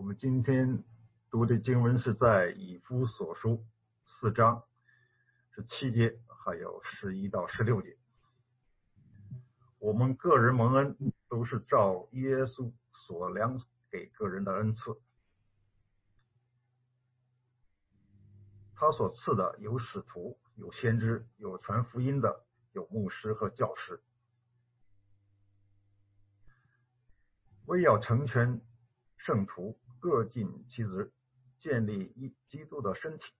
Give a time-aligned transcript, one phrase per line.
[0.00, 0.82] 我们今天
[1.30, 3.62] 读的经文是在以夫所书
[4.06, 4.64] 四章
[5.50, 7.98] 是七节，还有十一到十六节。
[9.78, 10.96] 我们个人蒙恩
[11.28, 14.98] 都是照耶稣所量给个人的恩赐，
[18.74, 24.02] 他所赐的有使徒，有先知，有传福音的，有牧师和教师，
[27.66, 28.62] 为要成全
[29.18, 31.12] 圣徒，各尽其职，
[31.58, 33.32] 建立一基督的身体。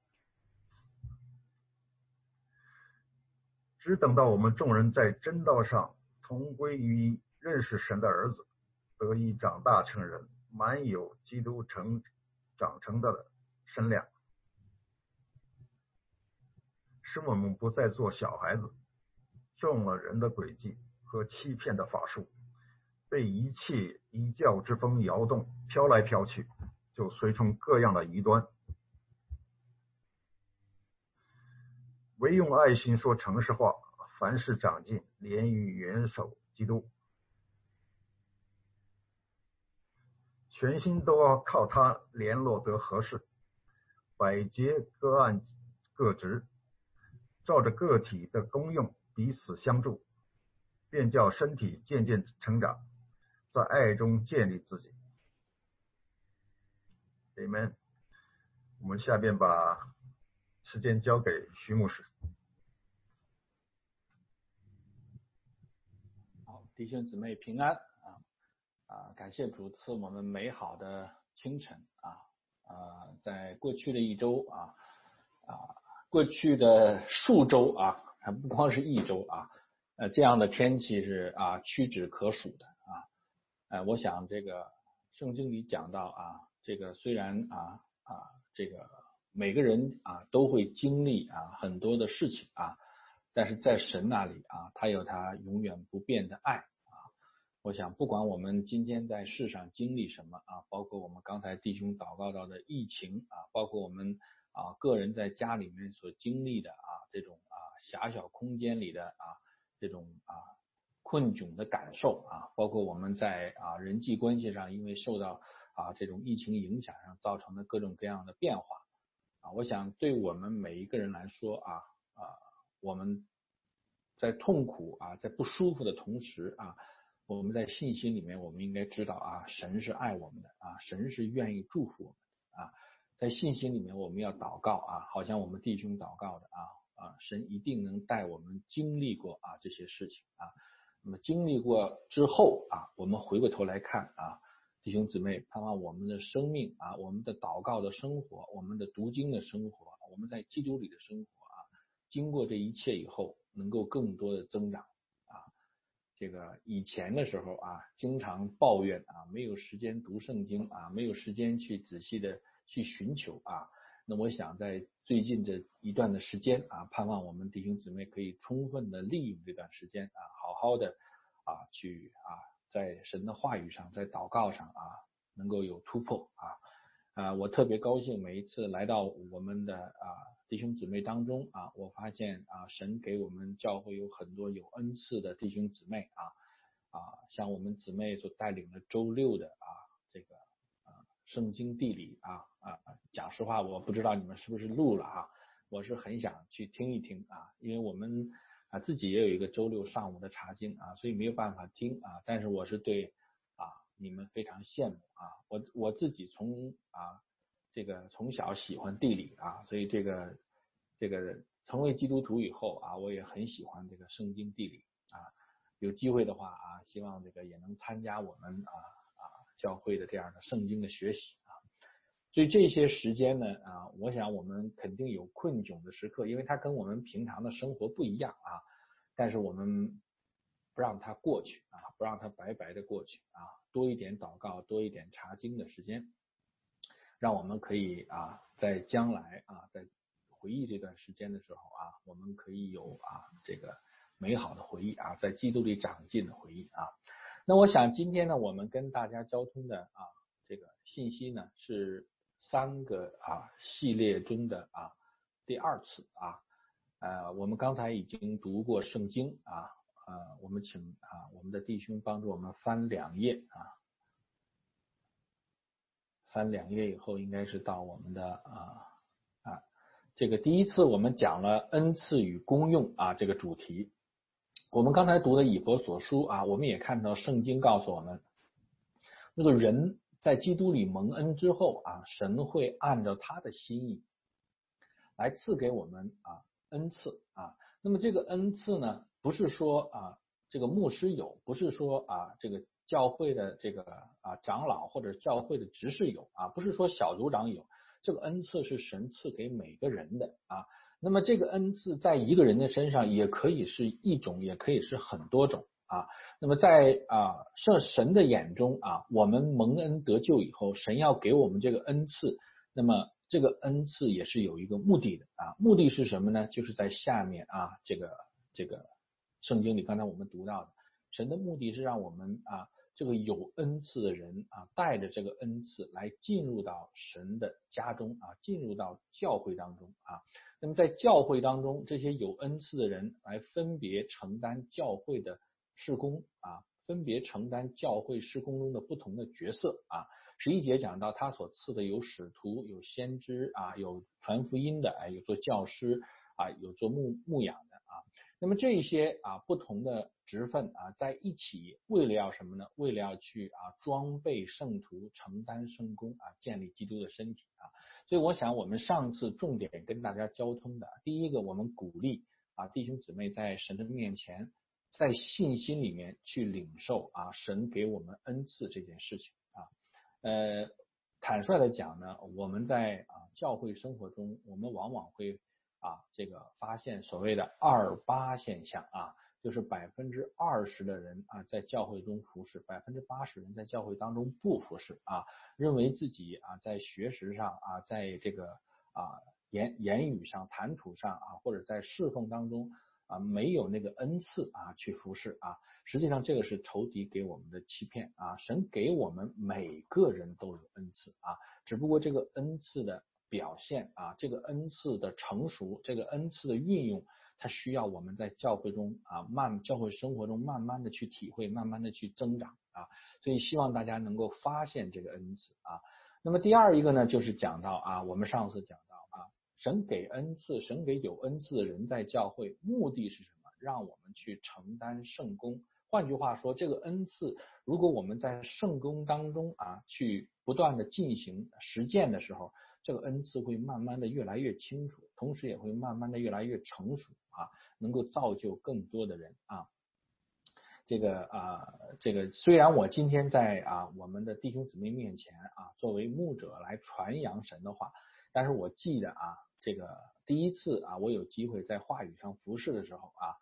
[3.78, 5.96] 只等到我们众人在真道上。
[6.22, 8.46] 同归于一认识神的儿子，
[8.96, 12.04] 得以长大成人，满有基督成
[12.56, 13.26] 长成的
[13.64, 14.06] 身量，
[17.02, 18.72] 使我们不再做小孩子，
[19.56, 22.30] 中了人的诡计和欺骗的法术，
[23.10, 26.46] 被一切一教之风摇动，飘来飘去，
[26.94, 28.46] 就随从各样的异端。
[32.16, 33.74] 唯用爱心说诚实话。
[34.18, 36.86] 凡事长进，连于元首基督，
[40.50, 43.26] 全心都要靠他联络得合适，
[44.18, 45.40] 百节各按
[45.94, 46.44] 各职，
[47.46, 50.04] 照着个体的功用彼此相助，
[50.90, 52.78] 便叫身体渐渐成长，
[53.50, 54.92] 在爱中建立自己。
[57.36, 57.74] Amen。
[58.80, 59.76] 我们下边把
[60.62, 62.04] 时间交给徐牧师。
[66.46, 68.08] 好弟兄姊妹平安啊
[68.86, 69.12] 啊！
[69.16, 72.10] 感谢主赐我们美好的清晨啊
[72.72, 73.10] 啊！
[73.20, 74.74] 在过去的一周啊
[75.46, 75.58] 啊，
[76.08, 79.50] 过去的数周啊，还不光是一周啊，
[79.96, 82.66] 呃，这样的天气是啊屈指可数的。
[83.70, 84.70] 呃，我想这个
[85.12, 88.86] 圣经里讲到啊，这个虽然啊啊，这个
[89.32, 92.76] 每个人啊都会经历啊很多的事情啊。
[93.32, 96.92] 但是在神那里啊，他有他永远不变的爱啊！
[97.62, 104.18] 我想，不管我们今天在世上经历什么啊，包括我们刚才弟兄祷告到的疫情啊，包括我们
[104.50, 107.54] 啊个人在家里面所经历的啊这种啊
[107.84, 109.24] 狭小空间里的啊
[109.78, 110.34] 这种啊
[111.10, 115.40] 困窘的感受啊，包括我们在啊人际关系上因为受到
[115.74, 118.64] 啊这种疫情影响上造成的各种各样的变化
[119.40, 121.72] 啊，我想对我们每一个人来说啊
[122.14, 122.22] 啊。
[122.82, 123.26] 我们
[124.18, 126.76] 在痛苦啊，在不舒服的同时啊，
[127.26, 132.16] 我们在信心里面，我们应该知道啊，神是爱我们的啊，神是愿意祝福我们
[132.52, 132.72] 的啊，
[133.18, 136.60] 在信心里面，我们要祷告啊，好像我们弟兄祷告的啊
[137.04, 140.48] 啊，神一定能带我们经历过啊这些事情啊，
[141.02, 144.38] 那么经历过之后啊，我们回过头来看啊，
[144.82, 151.56] 弟兄姊妹，盼望我们的生命啊，我们的祷告的生活，我们的读经的生活，我们在基督里的生活啊。
[152.10, 154.82] 经过这一切以后，能够更多的增长
[155.26, 155.40] 啊！
[156.16, 163.68] 这个以前的时候啊，经常抱怨啊，没有时间读圣经啊，没有时间去仔细的去寻求啊。
[164.10, 170.88] 那我想在最近这一段的时间啊，盼望我们弟兄姊妹可以充分的利用这段时间啊，好好的
[171.44, 174.82] 啊去啊，在神的话语上，在祷告上啊，
[175.34, 177.22] 能够有突破啊。
[177.22, 189.66] 啊，我特别高兴，每一次来到我们的啊弟兄姊妹当中啊，我发现啊，神给我们教会有很多有恩赐的弟兄姊妹啊啊，像我们姊妹所带领的周六的啊
[190.12, 190.34] 这个
[191.30, 192.76] 圣经地理啊啊，
[193.12, 195.28] 讲实话，我不知道你们是不是录了啊，
[195.68, 198.32] 我是很想去听一听啊，因为我们
[198.70, 203.14] 啊自己也有一个周六上午的查经啊，所以没有办法听啊，但是我是对
[203.54, 203.64] 啊。
[204.02, 205.28] 你们非常羡慕啊！
[205.48, 207.22] 我我自己从啊
[207.74, 210.38] 这个从小喜欢地理啊，所以这个
[210.98, 215.20] 这个成为基督徒以后啊，我也很喜欢这个圣经地理啊。
[215.78, 218.72] 有机会的话啊，希望这个也能参加我们啊
[219.60, 221.52] 教会的这样的圣经的学习啊。
[222.32, 228.58] 所以这些时间呢啊，我想我们肯定有困窘的时刻，因为它跟我们平常的生活不一样啊。
[229.14, 230.00] 但是我们。
[230.72, 233.42] 不让它过去啊，不让它白白的过去啊，
[233.72, 236.14] 多一点祷告，多一点查经的时间，
[237.18, 239.84] 让我们可以啊，在将来啊，在
[240.30, 243.10] 回忆这段时间的时候啊，我们可以有啊
[243.42, 243.76] 这个
[244.16, 246.86] 美好的回忆啊，在基督里长进的回忆啊。
[247.46, 250.02] 那我想今天呢，我们跟大家交通的啊
[250.46, 252.08] 这个信息呢，是
[252.50, 254.92] 三个啊系列中的啊
[255.46, 256.38] 第二次啊，
[257.00, 259.70] 呃，我们刚才已经读过圣经啊。
[260.06, 263.78] 啊，我们请啊，我们的弟兄帮助我们翻两页啊，
[266.32, 268.88] 翻两页以后，应该是到我们的啊
[269.42, 269.62] 啊
[270.16, 273.92] 这个第一次我们讲了恩赐与功用啊这个主题。
[274.72, 278.20] 我们刚才读的以佛所书啊，我们也看到圣经告诉我们，
[279.34, 284.04] 那个人在基督里蒙恩之后啊，神会按照他的心意
[285.16, 286.38] 来赐给我们啊
[286.68, 287.56] 恩赐啊。
[287.82, 290.16] 那么这个恩赐呢，不是说啊
[290.50, 293.82] 这个牧师有，不是说啊这个教会的这个
[294.20, 297.66] 啊长老或者教会的执事有啊，不是说小组长有，
[298.04, 300.64] 这个恩赐是神赐给每个人的啊。
[301.02, 306.06] 那么这个恩赐在一个人的身上也可以是一种，也可以是很多种啊。
[306.40, 312.36] 那么在啊圣神的眼中啊，我们蒙恩得救以后，神要给我们这个恩赐，
[312.74, 315.56] 那么这个恩赐也是有一个目的的啊。
[315.58, 316.46] 目的是什么呢？
[316.48, 318.08] 就是在下面啊这个
[318.52, 318.84] 这个
[319.40, 320.68] 圣经里刚才我们读到的，
[321.12, 322.68] 神的目的是让我们啊。
[323.00, 330.20] 这个有恩赐的人啊，带着这个恩赐来进入到神的家中啊，进入到教会当中啊。
[330.60, 335.40] 那么在教会当中，这些有恩赐的人来分别承担教会的
[335.76, 340.04] 事工啊，分别承担教会事工中的不同的角色啊。
[340.38, 346.02] 十一节讲到他所赐的有使徒、有先知啊，有传福音的，哎，有做教师
[346.36, 347.56] 啊，有做牧牧养。
[348.40, 350.10] 那么这些啊不同的。
[350.30, 352.64] 职分啊，在一起为了要什么呢？
[352.76, 357.66] 为了要去啊装备圣徒，承担圣功啊，建立基督的身体啊。
[358.06, 362.22] 所以我想，我们上次重点跟大家交通的，第一个，我们鼓励
[362.54, 364.52] 啊弟兄姊妹在神的面前，
[364.92, 369.66] 在信心里面去领受啊神给我们恩赐这件事情啊。
[370.20, 370.70] 呃，
[371.20, 375.40] 坦率的讲呢，我们在啊教会生活中，我们往往会
[375.80, 379.14] 啊这个发现所谓的二八现象啊。
[379.42, 385.24] 就是百分之二十的人啊，在教会中服侍，百分之八十人在教会当中不服侍啊，
[385.56, 388.44] 认为自己啊在学识上啊，在这个
[388.92, 389.16] 啊
[389.48, 392.70] 言言语上、谈吐上啊，或者在侍奉当中
[393.06, 395.56] 啊，没有那个恩赐啊去服侍啊。
[395.86, 398.36] 实际上，这个是仇敌给我们的欺骗啊。
[398.36, 407.02] 神给我们每个人都有恩赐啊，只不过这个恩赐的表现啊，这个恩赐的成熟，这个恩赐的运用。
[407.42, 412.84] 它需要我们在教会中啊，慢教会生活中慢慢的去体会，慢慢的去增长啊，
[413.22, 415.80] 所以希望大家能够发现这个恩赐啊。
[416.20, 419.24] 那么第二一个呢，就是讲到啊，我们上次讲到啊，
[419.56, 423.50] 神给恩赐，神给有恩赐的人在教会，目的是什么？
[423.58, 425.62] 让我们去承担圣功。
[425.88, 427.34] 换句话说，这个恩赐，
[427.64, 432.52] 如果我们在圣功当中啊，去不断的进行实践的时候。
[432.82, 439.66] 这个恩赐会慢慢的越来越清楚，同时也会慢慢的越来越成熟啊，能够造就更多的人啊。
[440.86, 441.68] 这个啊，
[442.00, 447.92] 这个虽然我今天在啊我们的弟兄姊妹面前啊，作为牧者来传扬神的话，
[448.32, 449.88] 但是我记得啊，这个
[450.26, 453.36] 第一次啊，我有机会在话语上服侍的时候啊，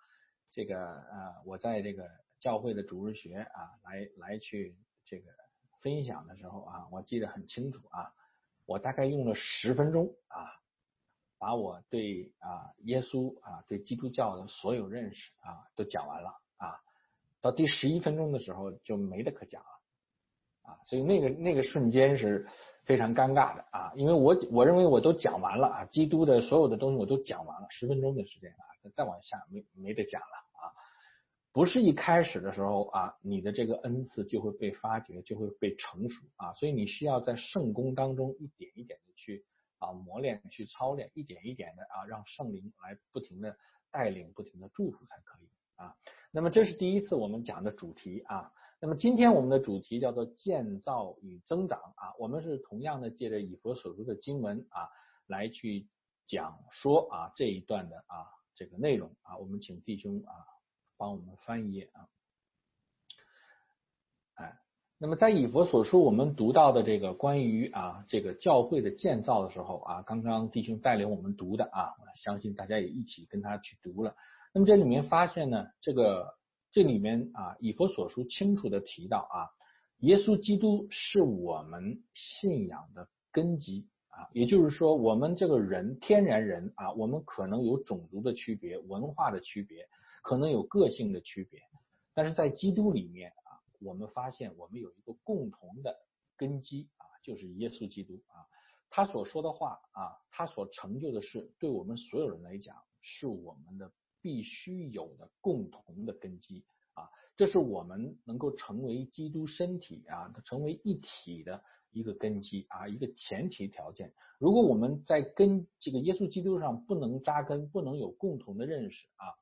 [0.50, 2.06] 这个呃，我在这个
[2.38, 4.76] 教会的主日学啊，来来去
[5.06, 5.30] 这个
[5.80, 8.12] 分享的时候啊，我记得很清楚啊。
[8.68, 10.44] 我大概用了十分钟啊，
[11.38, 16.28] 把我对啊耶稣啊对基督教的所有认识啊都讲完了
[16.58, 16.76] 啊，
[17.40, 22.46] 到第十一分钟的时候就没得可讲了啊，所以那个那个瞬间是
[22.84, 28.62] 非常尴尬的啊，因为我我认为我都讲完了啊，基督的所有的东西我都讲完了，十分钟的时间啊，
[28.94, 30.47] 再往下没没得讲了。
[31.58, 39.44] 不是一开始的时候啊，你的这个恩赐就会被发掘，就会被成熟啊，所以你需要在圣功当中一点一点的去
[39.80, 43.56] 啊磨练、去操练，一点一点的啊让圣灵来不停的
[43.90, 45.96] 带领、不停的祝福才可以啊。
[46.30, 48.52] 那么这是第一次我们讲的主题啊。
[48.80, 54.86] 那么今天我们的主题叫做建造与增长啊，我们是同样的借着以佛所说的经文啊
[55.26, 55.88] 来去
[56.28, 60.30] 讲说啊这一段的啊这个内容啊，我们请弟兄啊。
[60.98, 62.08] 帮我们翻译啊，
[64.34, 64.58] 哎，
[64.98, 74.16] 那么在以佛所说，我们读到的这个关于啊这个教会的建造的时候啊，刚刚弟兄带领我们读的啊，我相信大家也一起跟他去读了。
[74.52, 76.34] 那么这里面发现呢，这个
[76.72, 79.46] 这里面啊，以佛所书清楚的提到啊，
[79.98, 89.86] 耶稣基督是我们信仰的根基啊，也就是说，我们这个人天然人啊，我们可能有种族的区别、文化的区别。
[90.22, 91.60] 可能有个性的区别，
[92.14, 95.96] 但是在基督里面啊，我们发现我们有一个共同的
[96.36, 98.46] 根基啊，就是耶稣基督啊，
[98.90, 114.12] 他所说的话啊，他所成就的事，对我们所有人来讲，是我们的必须有的共同的根基啊，这是我们能够成为基督身体啊，成为一体的一个根基啊，一个前提条件。
[114.38, 119.34] 如果我们在跟这个耶稣基督上不能扎根，不能有共同的认识啊，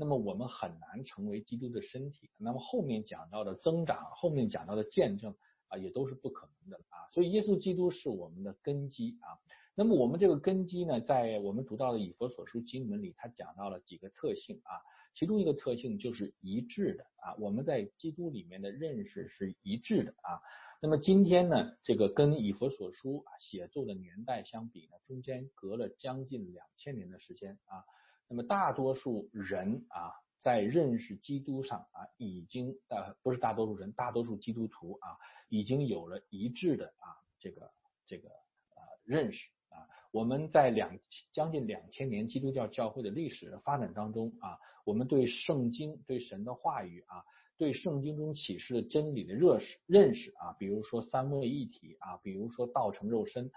[0.00, 2.30] 那么我们很难成为基督的身体。
[2.38, 5.36] 那么后面讲到的增长，后面讲到的见证
[5.68, 6.96] 啊，也都是不可能的啊。
[7.12, 9.36] 所以耶稣基督是我们的根基啊。
[9.74, 14.80] 那么我们这个根基呢，在我们读到的以佛所书经文里，他讲到了几个特性啊。
[15.12, 20.40] 其中一个特性就是一致的啊，我们在基督里面的认识是一致的啊。
[20.80, 27.84] 那么今天呢，这个跟以佛所书写作的年代相比呢，中间隔了将近两千年的时间啊。
[28.30, 35.18] 那么大多数人啊，在认识基督上啊，已经呃不是大多数人，大多数基督徒啊，
[35.48, 37.10] 已经有了一致的啊
[37.40, 37.72] 这个
[38.06, 39.82] 这个呃认识啊。
[40.12, 40.96] 我们在两
[41.32, 47.24] 将近两千年基督教教会的历史的发展当中啊，我们对圣经、对神的话语啊，
[47.58, 53.50] 对圣经中启示的真理的认识认识啊，比如说三位一体啊，比如说道成肉身，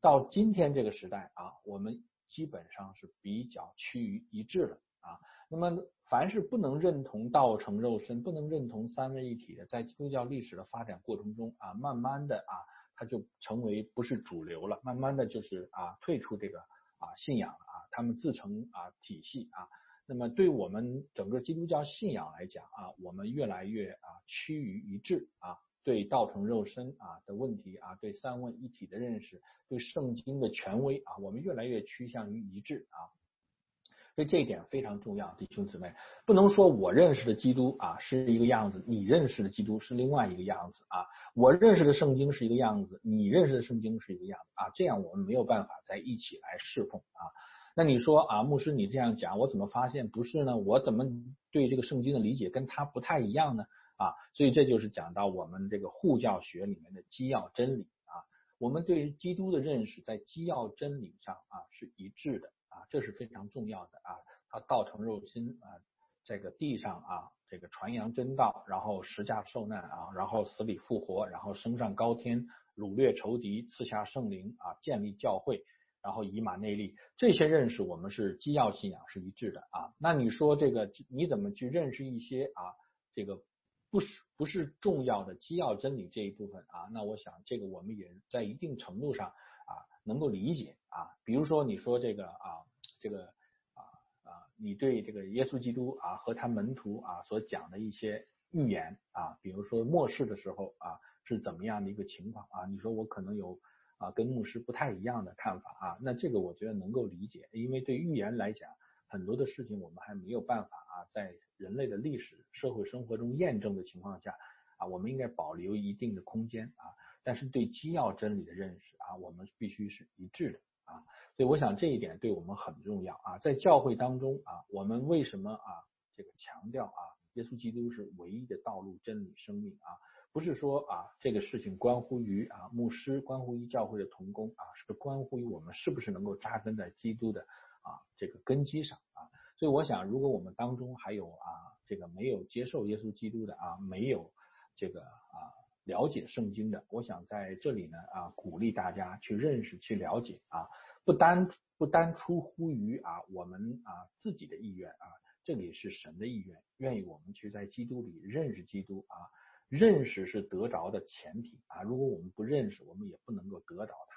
[0.00, 2.04] 到今天这个时代啊，我们
[2.34, 5.20] 基本上是比较趋于一致了啊。
[5.48, 12.54] 那么，凡是不能认同道成肉身、不能认同三位一体的，在基督教历史的发展过程中啊，慢慢的啊。
[12.96, 19.66] 他就成为不是主流了，慢慢的就是啊退出这个啊信仰了啊，他们自成啊体系啊。
[20.06, 33.12] 那么对我们整个基督教信仰来讲啊，我们越来越啊趋于一致啊，对道成肉身啊的问题啊，对三位一体的认识，对圣经的权威啊，我们越来越趋向于一致啊。
[34.14, 35.92] 所以这一点非常重要，弟兄姊妹，
[36.24, 41.04] 不能说我认识的基督啊是一个样子，你认识的基督是另外一个样子啊。
[41.34, 44.70] 我认识的圣经是一个样子，你认识的圣经是一个样子啊。
[44.76, 47.26] 这样我们没有办法在一起来侍奉啊。
[47.76, 50.56] 那你说啊，牧师你这样讲，我怎么发现不是呢？
[50.56, 51.04] 我怎么
[51.50, 53.66] 对这个圣经的理解跟他不太一样呢？
[53.96, 58.22] 啊，所以这就是讲到我们这个护教学里面的基要真理啊。
[58.58, 62.48] 我们对于基督的认识在基要真理上啊是一致的。
[62.74, 64.18] 啊，这是非常重要的啊！
[64.48, 65.78] 他道成肉身啊，
[66.24, 75.64] 这个地上啊，这个传扬真道，然后十架受难啊，然后死里复活，然后升上高天，掳掠仇敌，赐下圣灵啊，建立教会，
[76.02, 79.94] 然后以马内利，这些认识我们是基要信仰是一致的啊。
[79.98, 82.74] 那你说这个你怎么去认识一些啊
[83.12, 83.40] 这个
[83.94, 86.90] 不是不是重要的基要真理这一部分啊？
[86.90, 89.86] 那我想这个我们也在一定程度上啊。
[90.02, 92.66] 能够理解啊，比如说你说这个啊，
[92.98, 93.24] 这个
[93.72, 93.80] 啊
[94.24, 102.66] 啊，你对这个耶稣基督啊和他门徒啊所讲的一些预言啊，比如说末世的时候啊是怎么样的一个情况啊？
[102.66, 103.56] 你说我可能有
[103.98, 108.68] 啊跟牧师不太一样的看法啊，那这个我觉得能够理解，因为对预言来讲，
[109.14, 114.36] 很多的事情我们还没有办法啊在人类的历史社会生活中验证的情况下
[114.76, 116.90] 啊，我们应该保留一定的空间啊。
[117.22, 120.98] 但是对基要真理的认识啊，我们必须是一致的啊，
[121.36, 123.38] 所以我想这一点对我们很重要啊。
[123.38, 125.70] 在教会当中啊，我们为什么啊
[126.16, 127.00] 这个强调啊，
[127.34, 129.94] 耶稣基督是唯一的道路、真理、生命啊？
[130.32, 137.46] 不是说啊这个事情关乎于啊牧师，关乎于教会的同工啊，是关乎于我们是不是能够扎根在基督的
[137.84, 139.30] 啊这个根基上啊。
[139.56, 141.48] 所以我想，如果我们当中还有啊
[141.86, 144.32] 这个没有接受耶稣基督的啊，没有
[144.76, 145.54] 这个啊。
[145.84, 150.66] 了解圣经的，我想在这里呢啊，鼓励大家去认识、去了解啊，
[151.04, 155.04] 不单不单出乎于啊我们啊自己的意愿啊，
[155.44, 159.28] 这里是神的意愿，愿意我们去在基督里认识基督啊，
[159.68, 164.13] 认识是得着的前提啊，如果我们不认识，我们也不能够得着它。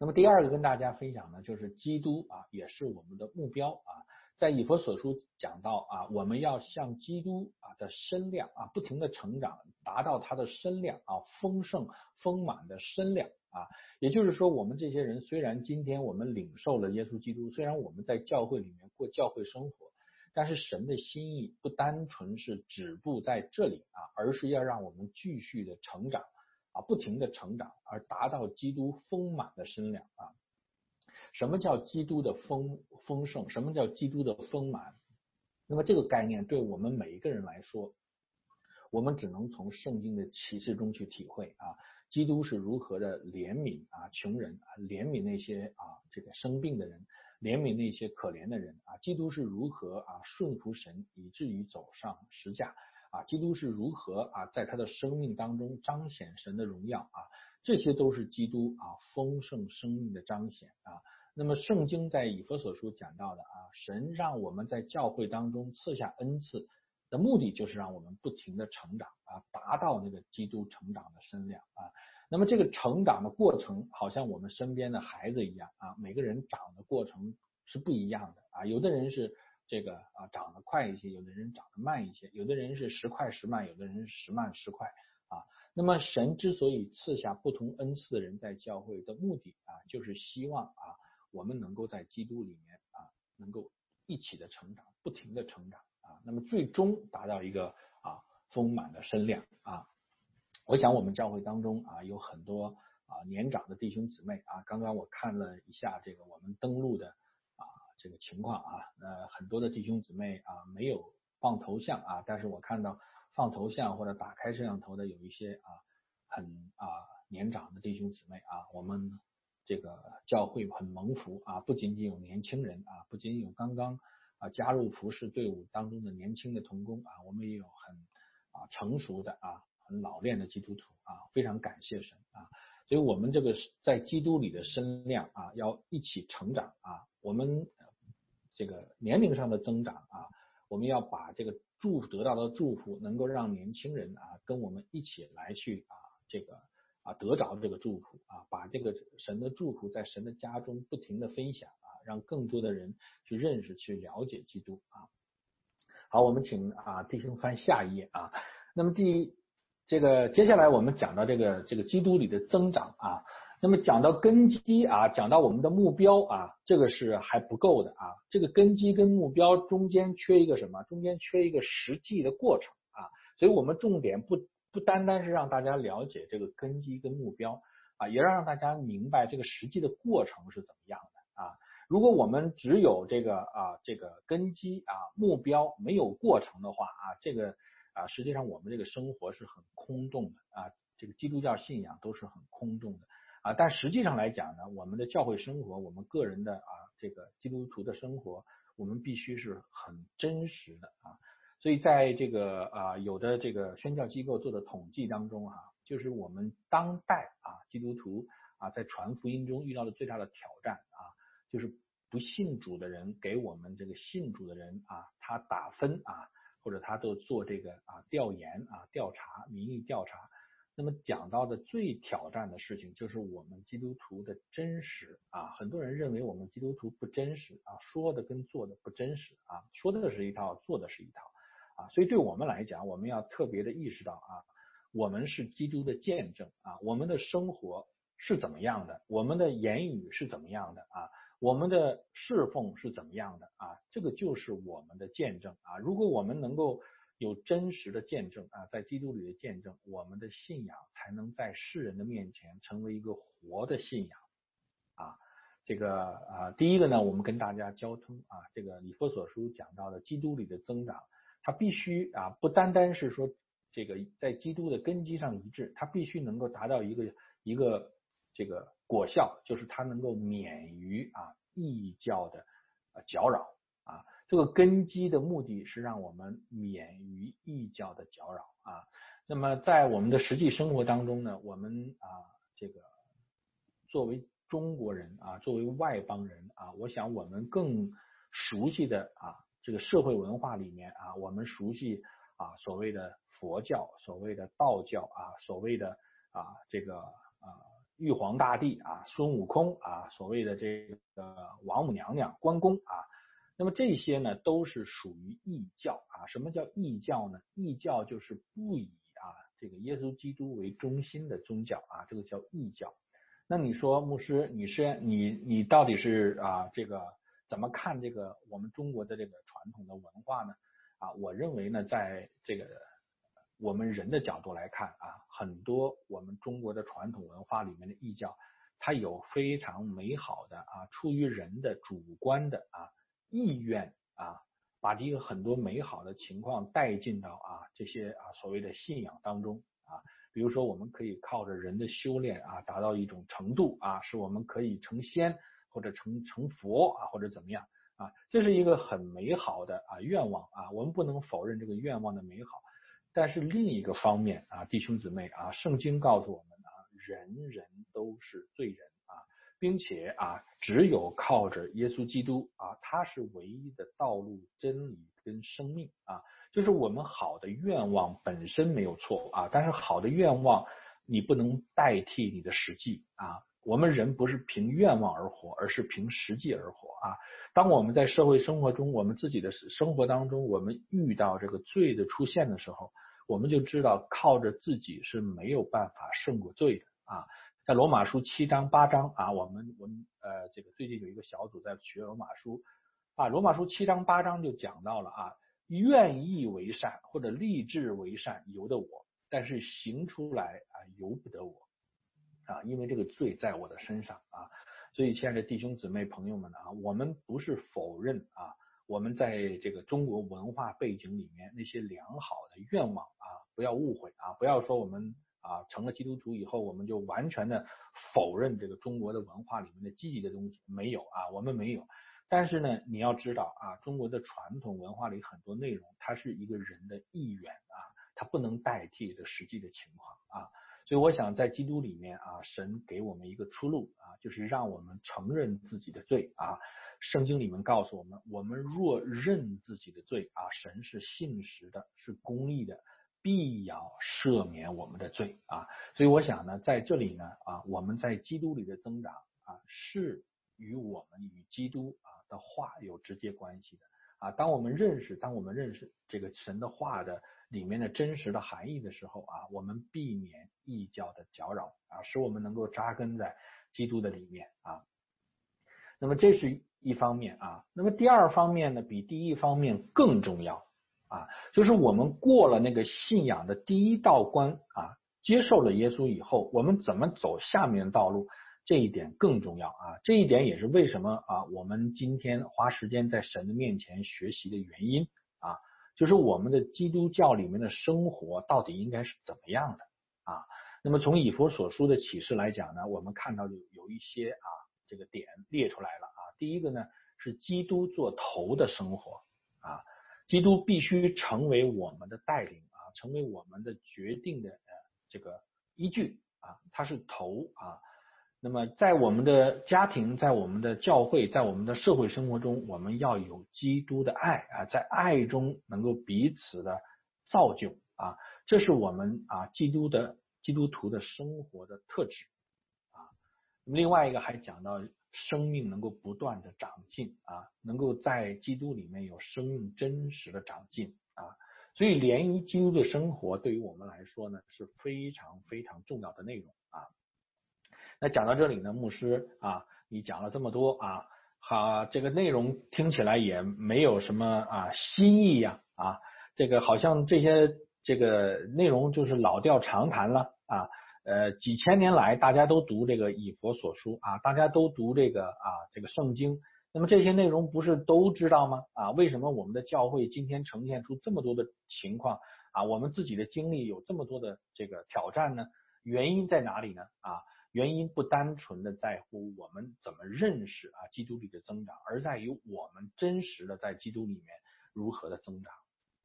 [0.00, 3.90] 那么第二个跟大家分享呢，就是基督啊，也是我们的目标啊。
[4.36, 11.88] 在以佛所书讲到啊，我们要向基督啊的身量啊不停的成长，达到他的身量啊丰盛
[12.22, 13.66] 丰满的身量啊。
[13.98, 19.90] 也就是说，我们这些人虽然今天我们领受了耶稣基督，虽然我们在教会里面过教会生活，
[20.32, 26.22] 但是神的心意不单纯是止步在这里啊，而是要让我们继续的成长
[26.78, 30.30] 啊，不停的成长，而达到基督丰满的身量啊。
[31.32, 33.50] 什么叫基督的丰丰盛？
[33.50, 34.94] 什么叫基督的丰满？
[35.66, 37.92] 那么这个概念对我们每一个人来说，
[38.90, 41.76] 我们只能从圣经的启示中去体会啊。
[42.10, 47.04] 基督是如何的怜悯啊穷人啊，怜悯那些啊这个生病的人，
[47.40, 48.96] 怜悯那些可怜的人啊。
[48.98, 52.74] 基督是如何啊顺服神，以至于走上十架
[53.10, 53.22] 啊。
[53.24, 57.18] 基督是如何啊在他的生命当中彰显神的荣耀啊。
[57.64, 60.92] 这些都是基督啊丰盛生命的彰显啊。
[61.34, 66.66] 那么圣经在以弗所书讲到的啊，神让我们在教会当中赐下恩赐，
[67.10, 71.86] 的目的就是让我们不停的成长啊，达到那个基督成长的身量啊。
[72.30, 77.36] 那么这个成长的过程，好像我们身边的孩子一样啊，每个人长的过程
[77.66, 78.66] 是不一样的啊。
[78.66, 79.32] 有的人是
[79.68, 84.88] 这个啊长得快一些，有的人长得慢一些，有的人是时快时慢，有的人是时慢时快
[85.28, 85.44] 啊。
[85.74, 90.96] 那么神之所以赐下不同恩赐的人在教会的目的啊，就是希望啊
[91.30, 93.06] 我们能够在基督里面啊
[93.36, 93.70] 能够
[94.06, 97.68] 一起的成长，不停的成长啊，那么最终达到一个
[98.00, 99.86] 啊丰满的身量啊。
[100.66, 107.14] 我想我们教会当中啊有很多啊年长的弟兄姊妹啊，刚刚我看了一下这个我们登录的
[107.98, 111.04] 这个情况啊，呃很多的弟兄姊妹啊没有
[111.40, 112.98] 放头像啊，但是我看到
[113.34, 115.68] 放头像或者打开摄像头的有一些啊
[116.28, 116.44] 很
[116.76, 116.86] 啊
[117.28, 119.20] 年长的弟兄姊妹啊，我们
[119.64, 123.98] 这个教会很蒙福啊，不仅仅有年轻人啊，不仅有刚刚
[124.38, 127.96] 啊加入服饰队伍当中的年轻的童工啊，我们也有很
[128.52, 129.62] 啊成熟的啊。
[129.90, 132.46] 很老练的基督徒啊，非常感谢神啊，
[132.88, 137.08] 所以我们这个在基督里的身量啊，要一起成长啊。
[137.22, 137.66] 我们
[138.58, 140.26] 这个年龄上的增长啊，
[140.68, 145.94] 我们要把这个祝福得到的祝福，能够让年轻人啊跟我们一起来去啊，
[146.28, 146.60] 这个
[147.04, 155.06] 啊得着这个祝福啊，把这个神的祝福在神的家中不停的分享啊，让更多的人去认识、去了解基督啊。
[156.10, 158.32] 好，我们请啊弟兄翻下一页啊。
[158.74, 159.38] 那么第。
[159.90, 163.24] 这个接下来我们讲到这个这个基督里的增长啊，
[163.60, 168.14] 那么讲到根基啊，讲到我们的目标啊，这个是还不够的啊。
[168.30, 170.82] 这个根基跟目标中间缺一个什么？
[170.84, 173.10] 中间缺一个实际的过程啊。
[173.38, 174.36] 所以我们重点不
[174.70, 177.60] 不单单是让大家了解这个根基跟目标
[177.96, 181.52] 啊，也要让大家明白这个实际的过程是怎么样的啊。
[181.88, 187.54] 如果我们只有这个啊这个根基啊目标没有过程的话啊，这个。
[187.94, 192.98] 啊，实际上我们这个生活是很空洞的啊，这个基督教信仰都是很空洞的
[193.48, 193.54] 啊。
[193.56, 198.44] 但实际上来讲呢，我们的教会生活，我们个人的啊，这个基督徒的生活，
[198.76, 201.16] 我们必须是很真实的啊。
[201.60, 208.26] 所以在这个啊，有的这个宣教机构做的统计当中啊，就是我们当代啊基督徒
[208.58, 211.00] 啊，在传福音中遇到的最大的挑战啊，
[211.50, 211.72] 就是
[212.10, 216.28] 不信主的人给我们这个信主的人啊，他打分啊。
[216.64, 220.28] 或者他都做这个啊调研啊调查民意调查，
[220.78, 234.38] 那么讲到的最挑战的事情就是我们基督徒的真实啊，很多人认为我们基督徒不真实啊，说的跟做的不真实啊，说的是一套，做的是一套啊，所以对我们来讲，我们要特别的意识到啊，
[234.92, 237.84] 我们是基督的见证啊，我们的生活
[238.16, 241.10] 是怎么样的，我们的言语是怎么样的啊。
[241.40, 243.76] 我们的侍奉是怎么样的啊？
[243.90, 245.78] 这个就是我们的见证啊！
[245.78, 246.80] 如果我们能够
[247.18, 254.18] 有真实的见证啊，在基督里的见证，我们的信仰才能在世人的面前成为一个活的信仰
[254.94, 255.18] 啊！
[255.64, 261.02] 这个啊，第一个呢，我们跟大家交通啊，这个以佛所书讲到的基督里的增长，
[261.42, 263.30] 它必须啊，不单单是说
[263.72, 267.92] 这个在基督的根基上一致，它必须能够达到一个一个
[268.32, 268.72] 这个。
[268.90, 271.20] 果效就是它能够免于啊
[271.52, 272.46] 异教的
[273.06, 273.46] 搅扰
[273.84, 278.84] 啊，这个根基的目的是让我们免于异教的搅扰啊。
[279.26, 282.06] 那么在我们的实际生活当中呢，我们啊
[282.56, 282.80] 这个
[283.88, 287.90] 作为中国人啊，作为外邦人啊，我想我们更
[288.30, 292.02] 熟悉的啊这个社会文化里面啊，我们熟悉
[292.36, 295.90] 啊所谓的佛教，所谓的道教啊，所谓的
[296.32, 297.66] 啊这个啊。
[297.98, 300.86] 玉皇大帝啊，孙悟空啊，所谓的这
[301.16, 302.94] 个王母娘娘、关公啊，
[303.58, 306.24] 那么这些呢，都是属于异教啊。
[306.28, 307.40] 什么叫异教呢？
[307.54, 309.26] 异教就是不以啊
[309.58, 312.94] 这个耶稣基督为中心的宗教啊，这个叫异教。
[313.46, 317.02] 那你说牧师，你是你你到底是啊这个
[317.48, 320.54] 怎么看这个我们中国的这个传统的文化呢？
[320.98, 322.66] 啊，我认为呢，在这个。
[323.60, 328.36] 我们人的角度来看啊，很多我们中国的传统文化里面的异教，
[328.78, 332.86] 它有非常美好的啊，出于人的主观的啊
[333.30, 334.40] 意愿啊，
[334.80, 345.38] 把这个很多美好的情况带进到啊这些啊所谓的信仰当中啊，比如说我们可以靠着人的修炼啊，达到一种程度啊，是我们可以成仙
[345.68, 352.50] 或者成成佛啊，或者怎么样啊，这是一个很美好的啊愿望啊，我们不能否认这个愿望的美好。
[353.12, 358.78] 但是另一个方面啊，弟兄姊妹啊，圣经告诉我们啊，人人都是罪人，
[359.58, 370.64] 并且啊，只有靠着耶稣基督啊，他是唯一的道路、真理跟生命啊，就是我们好的愿望本身没有错啊，但是好的愿望
[371.06, 373.38] 你不能代替你的实际啊。
[373.64, 377.16] 我们人不是凭愿望而活，而是凭实际而活啊。
[377.52, 382.90] 当我们在社会生活中，我们自己的生活当中，我们遇到这个罪的出现的时候，
[383.26, 387.26] 我们就知道靠着自己是没有办法胜过罪的啊。
[387.68, 392.62] 在罗马书七章八章啊，我们我们呃这个最近有一个小组在学罗马书
[393.14, 395.34] 啊，罗马书七章八章就讲到了啊，
[395.66, 401.52] 愿意为善或者立志为善由得我，但是行出来啊由不得我
[402.46, 404.48] 啊，因为这个罪在我的身上啊。
[404.94, 408.48] 所以，亲爱的弟兄姊妹朋友们啊，我们不是否认啊，
[408.86, 415.14] 我们在这个中国文化背景里面那些良好的愿望啊，不要误会啊，不要说我们。
[415.40, 417.66] 啊，成了基督徒以后，我们就完全的
[418.12, 421.86] 否认这个中国的文化里面的积极的东西，没有啊，我们没有。
[422.28, 427.76] 但是呢，你要知道啊，中国的传统文化里很多内容，它是一个人的意愿啊，
[428.14, 430.50] 它不能代替的实际的情况啊。
[430.84, 436.58] 所以我想在基督里面啊，神给我们一个出路啊，就是让我们承认自己的罪啊。
[437.00, 442.82] 圣经里面告诉我们，我们若认自己的罪啊，神是信实的，是公义的。
[443.20, 449.12] 必要赦免我们的罪啊，所以我想呢，在这里呢啊，我们在基督里的增长
[449.44, 450.24] 啊，是
[450.56, 453.82] 与我们与基督啊的话有直接关系的
[454.18, 454.30] 啊。
[454.30, 463.36] 当我们认识，当我们认识这个神的话的里面的真实的含义的时候啊，我们避免异教的搅扰啊，使我们能够扎根在
[463.72, 464.84] 基督的里面啊。
[465.98, 470.67] 那么这是一方面啊，那么第二方面呢，比第一方面更重要。
[471.08, 478.28] 啊，就是我们过了那个信仰的第一道关啊，接受了耶稣以后，我们怎么走下面的道路，
[478.66, 479.96] 这一点更重要啊。
[480.04, 485.08] 这一点也是为什么啊，我们今天花时间在神的面前学习的原因
[485.40, 485.56] 啊，
[485.96, 489.84] 就是我们的基督教里面的生活到底应该是怎么样的
[490.24, 490.44] 啊。
[490.84, 494.48] 那么从以佛所书的启示来讲呢，我们看到有有一些啊
[494.86, 496.20] 这个点列出来了啊。
[496.38, 496.84] 第一个呢
[497.16, 499.22] 是基督做头的生活
[499.60, 499.80] 啊。
[500.28, 504.72] 基督必须成为我们的带领啊，成为我们的决定的呃
[505.08, 505.40] 这个
[505.74, 507.80] 依据啊，他是头啊。
[508.40, 516.78] 那么在我们的家庭，在我们的教会，在我们的社会生活中，我们要有基督的爱啊，在爱中能够彼此的
[517.26, 522.14] 造就啊，这是我们啊基督的基督徒的生活的特质
[522.92, 523.00] 啊。
[523.64, 524.78] 那么另外一个还讲到。
[525.12, 531.24] 生命能够不断的长进啊，能够在基督里面有生命真实的长进啊，
[531.74, 536.86] 所以连于基督的生活对于我们来说呢是非常非常重要的内容啊。
[538.00, 541.06] 那讲到这里呢，牧师啊，你讲了这么多啊，
[541.40, 546.00] 好，这个内容听起来也没有什么啊新意呀啊，
[546.36, 550.68] 这个好像这些这个内容就是老调常谈了啊。
[551.08, 556.38] 呃，几千年来，大家都读这个以佛所书啊，大家都读这个啊，这个圣经。
[556.70, 558.62] 那么这些内容不是都知道吗？
[558.74, 562.18] 啊，为什么我们的教会今天呈现出这么多的情况
[562.52, 562.62] 啊？
[562.62, 565.46] 我们自己的经历有这么多的这个挑战呢？
[565.82, 566.82] 原因在哪里呢？
[567.00, 567.16] 啊，
[567.52, 574.26] 原因不单纯的在乎我们怎么认识啊基督里的增长，而在于我们真实的在基督里面
[574.74, 575.50] 如何的增长。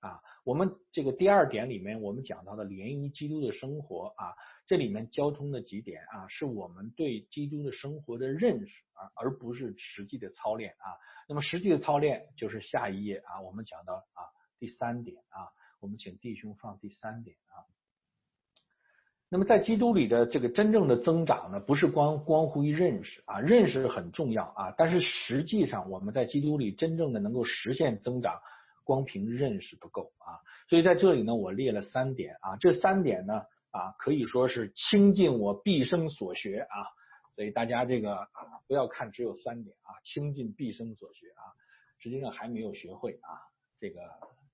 [0.04, 4.36] 啊，我们这个第二点里面，我们讲到的联谊基督的生活啊，
[4.68, 10.92] 这里面交通的几点啊，是我们对基督的生活的认识啊，而不是实际的操练啊。
[11.30, 14.28] 那么实际的操练就是下一页啊，我们讲到啊
[14.60, 15.48] 第三点啊，
[15.80, 17.64] 我们请弟兄放第三点啊。
[19.30, 28.42] 那么在基督里的这个真正的增长呢，不是光关乎于认识啊，认识很重要啊，但是实际上我们在基督里真正的能够实现增长。
[28.84, 33.42] 光凭认识不够啊，所以在这里呢，我列了三点啊，这三点呢
[33.72, 36.78] 啊，可以说是倾尽我毕生所学啊，
[37.36, 38.30] 所以大家这个啊，
[38.68, 41.44] 不要看只有三点啊，倾尽毕生所学啊，
[42.00, 43.40] 实际上还没有学会啊，
[43.80, 44.02] 这个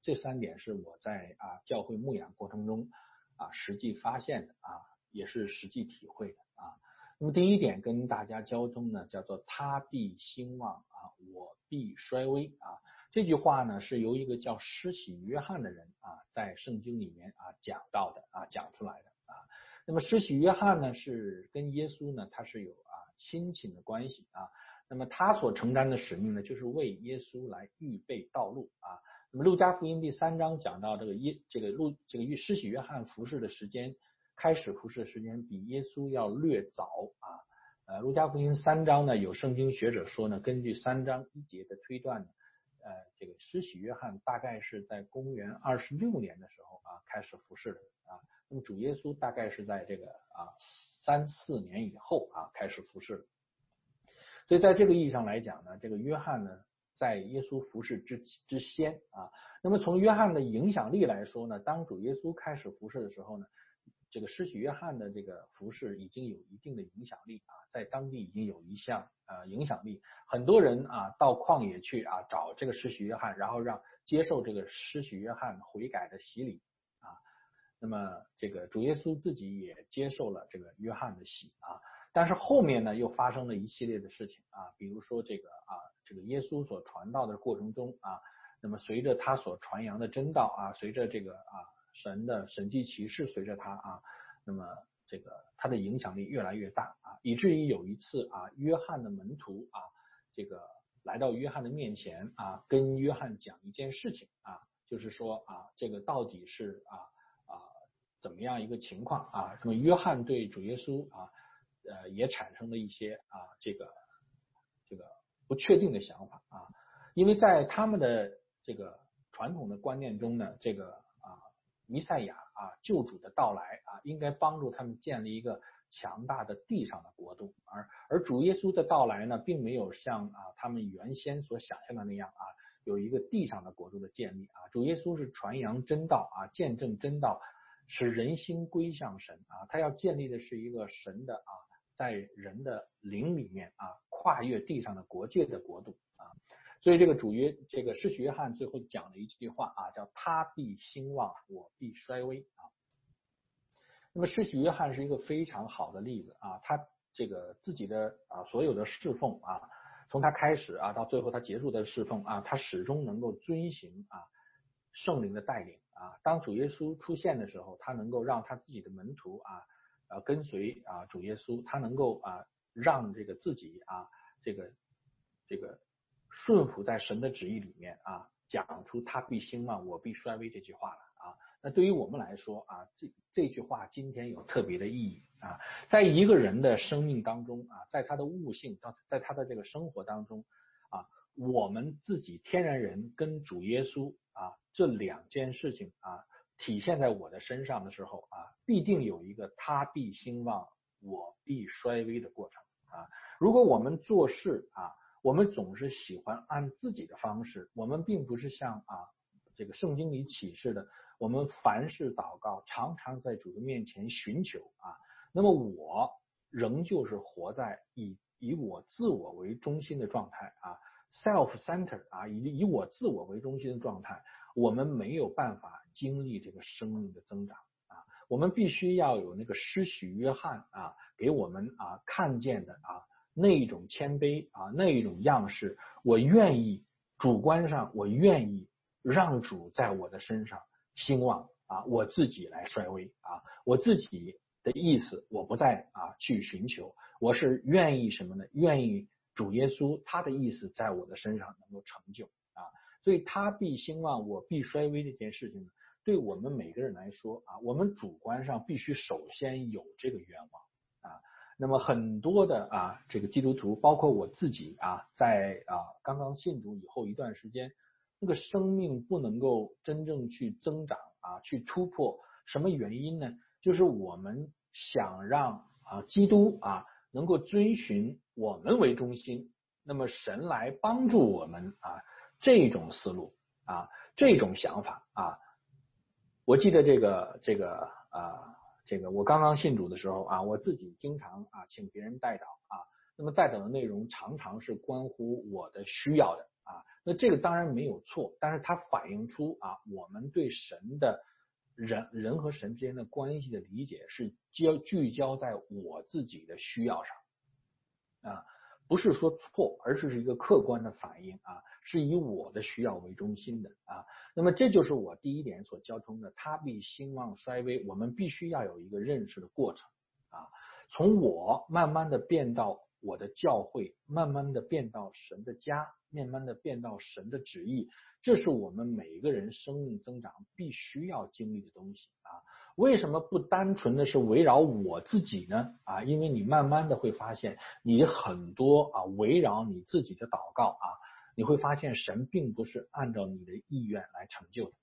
[0.02, 2.90] 这三点是我在啊教会牧养过程中
[3.36, 4.80] 啊实际发现的啊，
[5.12, 6.78] 也是实际体会的啊。
[7.18, 12.78] 那么第一点跟大家交通呢，叫做他必兴旺啊，我必衰微啊。
[13.12, 19.34] 这句话呢，是由一个叫施洗约翰的人啊，在圣经里面啊讲到的啊，讲出来的啊。
[19.88, 24.46] 那么施洗约翰呢，是跟耶稣呢，他是有啊亲情的关系啊。
[24.88, 29.02] 那么他所承担的使命呢，就是为耶稣来预备道路啊。
[29.32, 33.96] 那么路加福音第三章讲到这个耶这个路这个施洗约翰服侍的时间，
[34.36, 36.84] 开始服侍的时间比耶稣要略早
[37.20, 37.28] 啊。
[37.88, 42.28] 呃，路加福音三章呢，有圣经学者说呢，根据三章一节的推断呢。
[42.84, 50.54] 呃，这个施洗约翰大概是在公元二十六年的时候啊开始服侍的啊，那么主耶稣大概是在这个啊
[51.04, 53.26] 三四年以后啊开始服侍，
[54.48, 56.64] 所以在这个意义上来讲呢，这个约翰呢
[56.96, 59.32] 在耶稣服侍之之先啊，
[59.64, 63.46] 那么从约翰的影响力来说呢，当主耶稣开始服侍的时候呢。
[64.12, 76.60] 这个施洗约翰的这个服饰已经有一定的影响力啊，在当地已经有一项呃影响力，很多人啊到旷野去啊找这个施洗约翰，然后让接受这个施洗约翰悔改的洗礼
[77.02, 77.14] 啊。
[77.80, 77.98] 那么
[78.36, 81.78] 这个主耶稣自己也接受了这个约翰的洗啊，
[82.12, 88.20] 但是后面呢又发生了一系列的事情啊，比如说这个啊这个耶稣所传道的过程中啊，
[88.60, 91.78] 那么随着他所传扬的真道啊，随着这个啊。
[92.02, 94.02] 神的神迹骑士随着他啊，
[94.46, 94.66] 那么
[95.06, 99.82] 这个他的影响力越来越大啊，以至于有一次啊，约翰的门徒啊，
[100.34, 100.62] 这个
[101.04, 106.96] 来到约翰的面前啊，跟约翰讲一件事情啊，就是说啊，这个到底是啊
[107.54, 107.60] 啊
[108.22, 109.60] 怎么样一个情况啊？
[109.62, 111.30] 那么约翰对主耶稣啊，
[111.84, 113.92] 呃，也产生了一些啊这个
[114.88, 115.04] 这个
[115.50, 116.64] 不确定的想法啊，
[117.14, 118.32] 因为在他们的
[118.64, 118.98] 这个
[119.34, 120.98] 传统的观念中呢，这个。
[121.90, 132.44] 弥赛亚啊，救主的到来啊，应该帮助他们建立一个强大的地上的国度，而而主耶稣的到来呢，并没有像啊他们原先所想象的那样啊，
[132.84, 134.70] 有一个地上的国度的建立啊。
[134.72, 137.42] 主耶稣是传扬真道啊，见证真道，
[137.88, 139.66] 使人心归向神啊。
[139.68, 141.52] 他要建立的是一个神的啊，
[141.98, 145.98] 在人的灵里面啊，跨越地上的国界的国度。
[146.82, 152.64] 所以这个主约这个施洗约翰最后讲了一句话啊，叫他必兴旺，我必衰微啊。
[154.14, 156.80] 那么施洗约翰是一个非常好的例子啊，他
[157.12, 159.60] 这个自己的啊所有的侍奉啊，
[160.10, 164.24] 从他开始啊到最后他结束的侍奉啊，他始终能够遵行啊
[164.94, 166.18] 圣灵的带领啊。
[166.24, 169.62] 当主耶稣出现的时候，他能够让他自己的门徒啊
[170.08, 174.08] 呃跟随啊主耶稣，他能够啊让这个自己啊
[174.42, 174.72] 这个
[175.46, 175.78] 这个。
[176.32, 181.36] 顺服在神的旨意里面啊，讲出他必兴旺，我必衰微这句话了啊。
[181.62, 185.60] 那对于我们来说啊，这这句话今天有特别的意义啊。
[185.90, 190.46] 在一个人的生命当中啊，在他的悟性到在他的这个生活当中
[190.90, 196.24] 啊，我们自己天然人跟主耶稣啊这两件事情啊
[196.58, 200.68] 体现在我的身上的时候啊，必定有一个他必兴旺，
[201.02, 202.62] 我必衰微的过程
[202.92, 203.10] 啊。
[203.40, 204.94] 如果我们做事啊。
[205.22, 208.96] 我们总是喜欢按自己的方式，我们并不是像啊
[209.56, 214.96] 这个圣经里启示的，我们凡事祷告，常常在主的面前寻求啊。
[215.34, 216.10] 那么我
[216.50, 220.80] 仍旧是活在以以我自我为中心的状态啊
[221.12, 224.24] ，self center 啊，以以我自我为中心的状态，
[224.56, 227.98] 我们没有办法经历这个生命的增长啊。
[228.30, 233.04] 我们必须要有那个施许约翰啊给我们啊看见的啊。
[233.40, 236.84] 那一种谦卑啊，那一种样式，我愿意
[237.18, 238.68] 主观上，我愿意
[239.02, 240.60] 让主在我的身上
[240.96, 248.44] 兴旺啊，我自己来衰微啊，我自己的意思我不再啊去寻求，我是愿意什么呢？
[248.52, 252.62] 愿意主耶稣他的意思在我的身上能够成就啊，
[253.06, 255.72] 所以他必兴旺，我必衰微这件事情呢，
[256.04, 260.69] 对我们每个人来说啊，我们主观上必须首先有这个愿望。
[261.62, 267.70] 那么很多的啊，这个基督徒，包括我自己啊，在啊刚刚信主以后一段时间，
[268.18, 273.30] 那个生命不能够真正去增长啊，去突破，什么原因呢？
[273.60, 279.52] 就是我们想让啊基督啊能够遵循我们为中心，
[279.84, 282.00] 那么神来帮助我们啊
[282.40, 283.34] 这种思路
[283.66, 285.38] 啊这种想法啊，
[286.46, 288.56] 我记得这个这个啊。
[288.90, 292.82] 这个我刚刚信主的时候啊，我自己经常啊请别人代祷啊，
[293.16, 301.24] 那么代祷的内容常常是关乎我的需要的啊，那这个当然没有错，但是它反映出啊我们对神的
[301.76, 308.44] 人人和神之间的关系的理解是焦聚焦在我自己的需要上啊。
[308.90, 314.04] 不是说错，而是是一个客观的反应啊，是以我的需要为中心的啊。
[314.34, 319.88] 那么这就是我第一点所交通的，他必兴旺衰微，我们必须要有一个认识的过程
[320.32, 320.50] 啊。
[320.90, 327.88] 从我慢慢的变到我的教会，慢慢的变到神的家，慢慢的变到神的旨意，
[328.24, 332.42] 这是我们每一个人生命增长必须要经历的东西啊。
[332.80, 335.76] 为什么不单纯的是围绕我自己呢？
[335.84, 340.88] 啊，因为你慢慢的会发现，你很多啊围绕你自己的祷告啊，
[341.36, 344.76] 你会发现神并不是按照你的意愿来成就的，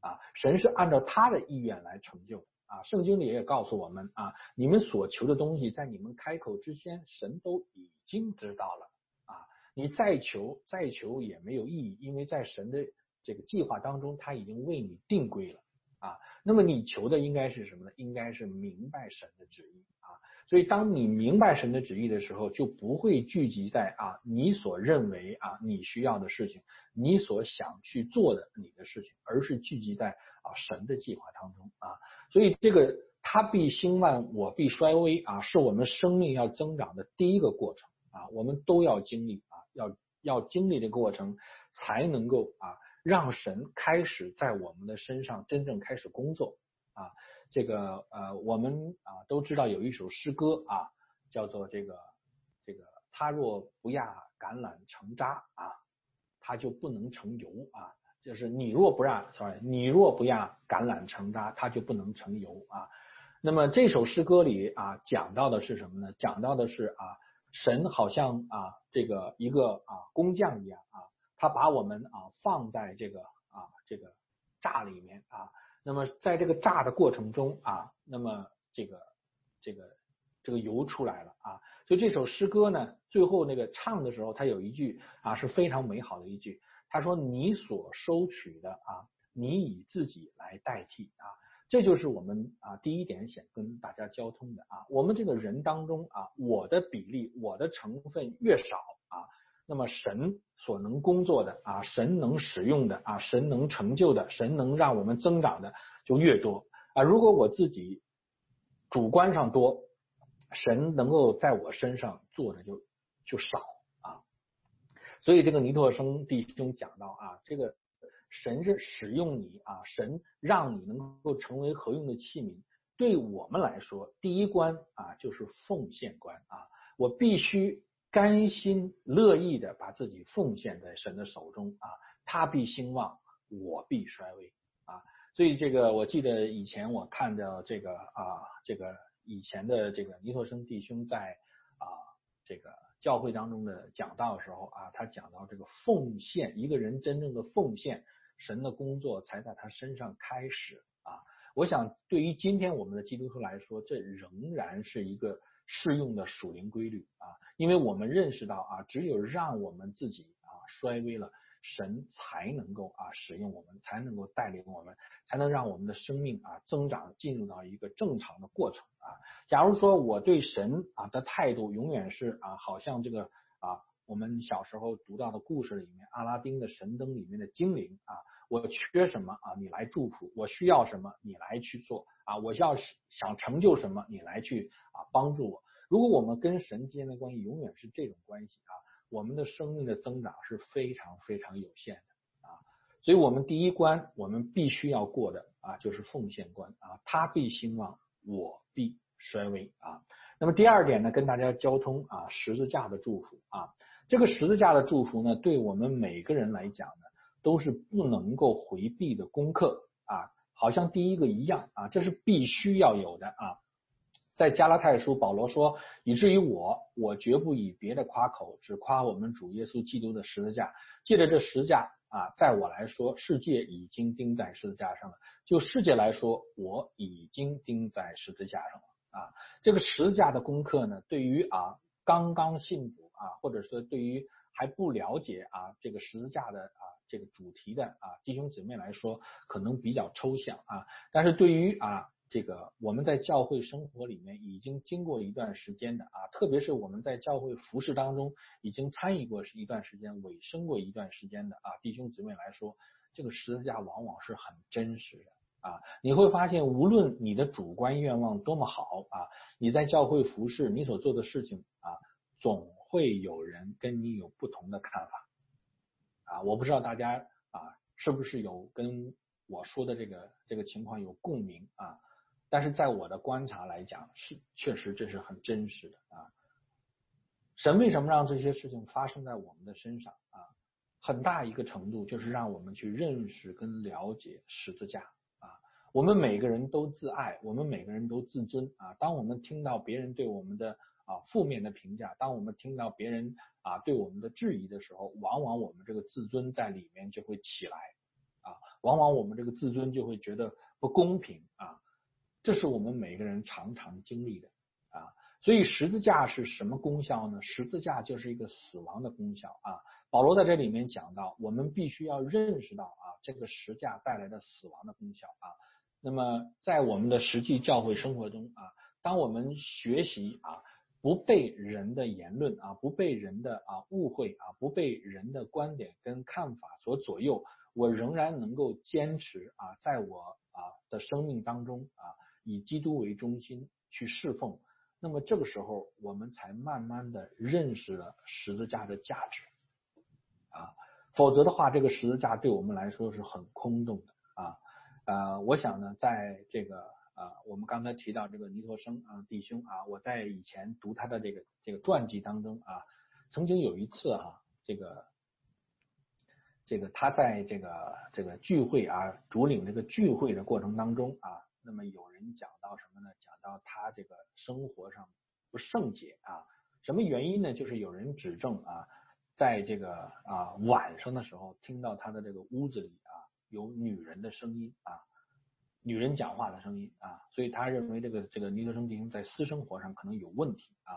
[0.00, 8.90] 啊，神是按照他的意愿来成就的，啊，圣经里也告诉我们啊，你们所求的东西在你们开口之前，神都已经知道了，
[9.26, 12.84] 啊，你再求再求也没有意义，因为在神的
[13.22, 15.60] 这个计划当中，他已经为你定规了，
[16.00, 17.92] 啊，那么你求的应该是什么呢？
[17.96, 20.08] 应该是明白神的旨意啊。
[20.48, 26.60] 所以，当你明白神的旨意的时候，就不会聚集在啊你所认为啊你需要的事情，
[26.92, 31.94] 你所想去做的你的事情，而是聚集在啊神的计划当中啊。
[32.32, 38.26] 所以，这个他必兴旺，我必衰微啊，是我们生命要增长的第一个过程啊。
[38.32, 41.36] 我们都要经历啊，要要经历的过程，
[41.74, 46.56] 才能够啊让神开始在我们的身上真正开始工作
[46.94, 47.10] 啊。
[47.50, 50.88] 这个呃，我们啊都知道有一首诗歌啊，
[51.30, 51.98] 叫做这个
[52.64, 55.72] 这个，他若不压橄榄成渣啊，
[56.40, 57.94] 他就不能成油啊。
[58.22, 62.86] 就是你若不让，sorry，你若不压橄榄成渣，它就不能成油啊。
[63.40, 66.12] 那么这首诗歌里啊，讲到的是什么呢？
[66.18, 67.16] 讲到的是啊，
[67.52, 71.00] 神好像啊这个一个啊工匠一样啊，
[71.40, 74.14] 他把我们啊放在这个啊这个
[74.60, 75.50] 炸里面啊。
[75.82, 79.00] 那么在这个炸的过程中啊，那么这个
[79.62, 79.96] 这个
[80.42, 91.24] 这个油出来了啊，所以这首诗歌呢，最后那个唱的时候，他有一句啊是非常美好的一句，他说：“你所收取的啊，你以自己来代替啊。”
[91.70, 98.76] 这就是我们啊第一点想跟大家交通的啊，我们这个人当中啊，我的比例，我的成分越少
[99.08, 99.24] 啊。
[99.70, 105.72] 那么神所能工作的啊，神能使用的啊，神能成就的，神能让我们增长的
[106.04, 107.04] 就越多啊。
[107.04, 108.02] 如果我自己
[108.90, 109.78] 主观上多，
[110.50, 112.82] 神能够在我身上做的就
[113.24, 113.60] 就少
[114.00, 114.18] 啊。
[115.20, 117.76] 所以这个尼托生弟兄讲到啊，这个
[118.28, 122.60] 神是使用你啊，神让你能够成为合用的器皿。
[122.96, 127.84] 对我们来说，第一关啊就是奉献关啊，我必须。
[128.12, 131.88] 甘心乐意的把自己奉献在神的手中啊，
[132.24, 133.16] 他必兴旺，
[133.48, 134.52] 我必衰微
[134.84, 135.00] 啊。
[135.36, 141.36] 所以这个我记得以前我看到这个啊，这个以前的这个尼托生弟兄在
[141.78, 141.86] 啊
[142.44, 148.04] 这个教会当中的讲道的时候啊，他讲到这个奉献，一个人真正的奉献，
[148.38, 151.22] 神的工作才在他身上开始啊。
[151.54, 155.40] 我想对于今天我们的基督徒来说，这仍然是一个。
[155.72, 164.96] 适用的属灵规律啊，因为我们认识到啊，只有让我们自己啊衰微了，神才能够啊使用我们，才能够带领我们，
[165.26, 169.12] 才能让我们的生命啊增长，进入到一个正常的过程啊。
[169.46, 173.24] 假如说我对神啊的态度永远是啊，好像这个
[173.58, 178.16] 啊，我们小时候读到的故事里面，阿拉丁的神灯里面的精灵啊，
[178.48, 182.06] 我缺什么啊，你来祝福；我需要什么，你来去做。
[182.24, 182.74] 啊，我要
[183.10, 185.62] 想成就什么，你来去啊帮助我。
[185.90, 188.70] 如果我们跟神之间的关系永远是这种关系啊，
[189.08, 192.54] 我们的生命的增长是非常非常有限的啊。
[193.02, 200.00] 所以，我们第一关我们必须要过的啊，就是奉献关啊，他必兴旺，我必衰微啊。
[200.38, 203.74] 那么第二点呢，跟大家交通啊，十字架的祝福啊，
[204.06, 207.04] 这个十字架的祝福呢，对我们每个人来讲呢，
[207.42, 210.30] 都是不能够回避的功课啊。
[210.54, 213.58] 好像第一个一样啊，这是必须要有的啊。
[214.40, 220.72] 在加拉太书，保罗说：“以至于我，我绝不以别的夸口，只夸我们主耶稣基督的十字架。
[221.04, 229.28] 借着这十字架啊，在我来说，世界已经钉在十字架上了；就世界来说，我已经钉在十字架上了啊。
[229.62, 231.76] 这个十字架的功课呢，对于啊
[232.06, 252.76] 刚刚信主啊，或者说对于还不了解啊这个十字架的啊。”这个主题的啊弟兄姊妹来说，可能比较抽象啊，但是对于啊这个我们在教会生活里面已经经过一段时间的啊，特别是我们在教会服饰当中已经参与过是一段时间、委身过一段时间的啊弟兄姊妹来说，
[253.14, 255.24] 这个十字架往往是很真实的
[255.68, 255.80] 啊。
[256.02, 259.26] 你会发现，无论你的主观愿望多么好啊，
[259.58, 261.98] 你在教会服饰你所做的事情啊，
[262.38, 265.28] 总会有人跟你有不同的看法。
[266.26, 269.12] 啊，我不知道大家啊是不是有跟
[269.48, 271.98] 我说的这个这个情况有共鸣啊？
[272.50, 276.28] 但是在我的观察来讲，是确实这是很真实的啊。
[277.56, 280.44] 神为什么让这些事情发生在我们的身上啊？
[281.00, 285.00] 很大一个程度就是让我们去认识跟了解十字架
[285.38, 285.48] 啊。
[285.92, 288.94] 我们每个人都自爱，我们每个人都自尊啊。
[288.98, 290.72] 当我们听到别人对我们的
[291.04, 297.76] 啊负面的评价，当我们听到别人啊对我们的质疑的时候，往往我们这个自尊在里面就会起来
[298.42, 301.80] 啊，往往我们这个自尊就会觉得不公平啊，
[302.42, 304.48] 这是我们每个人常常经历的
[304.90, 305.12] 啊。
[305.42, 307.40] 所以十字架是什么功效呢？
[307.40, 309.80] 十字架就是一个死亡的功效啊。
[310.10, 315.48] 保罗在这里面讲到，我们必须要认识到啊，这个十字架带来的死亡的功效啊。
[316.00, 318.72] 那么在我们的实际教会生活中啊，
[319.02, 320.60] 当我们学习啊，
[321.00, 330.20] 不被人的言论啊，不被人的啊误会啊，不被人的观点跟看法所左右，我仍然能够坚持啊，在我
[330.52, 330.60] 啊
[330.90, 332.04] 的生命当中啊，
[332.44, 334.58] 以基督为中心去侍奉。
[335.02, 339.40] 那么这个时候，我们才慢慢的认识了十字架的价值
[340.50, 340.74] 啊，
[341.14, 344.58] 否则的话，这个十字架对我们来说是很空洞的啊。
[345.06, 346.82] 呃，我想呢，在这个
[347.14, 352.84] 啊，我们刚才提到这个尼托生啊弟兄啊，我在以前读他的这个这个传记当中啊，
[353.30, 355.06] 曾经有一次啊，这个
[356.66, 361.40] 这个他在这个这个聚会啊，主领这个聚会的过程当中啊。
[361.62, 363.10] 那么有人讲到什么呢？
[363.20, 365.08] 讲到他这个生活上
[365.50, 366.42] 不圣洁啊，
[366.82, 367.52] 什么原因呢？
[367.52, 368.88] 就是有人指证啊，
[369.36, 373.12] 在这个啊晚上的时候，听到他的这个屋子里啊
[373.50, 374.92] 有女人的声音啊，
[375.82, 380.96] 女人讲话的声音啊，所以他认为这个这个尼德生弟兄在私生活上可能有问题啊。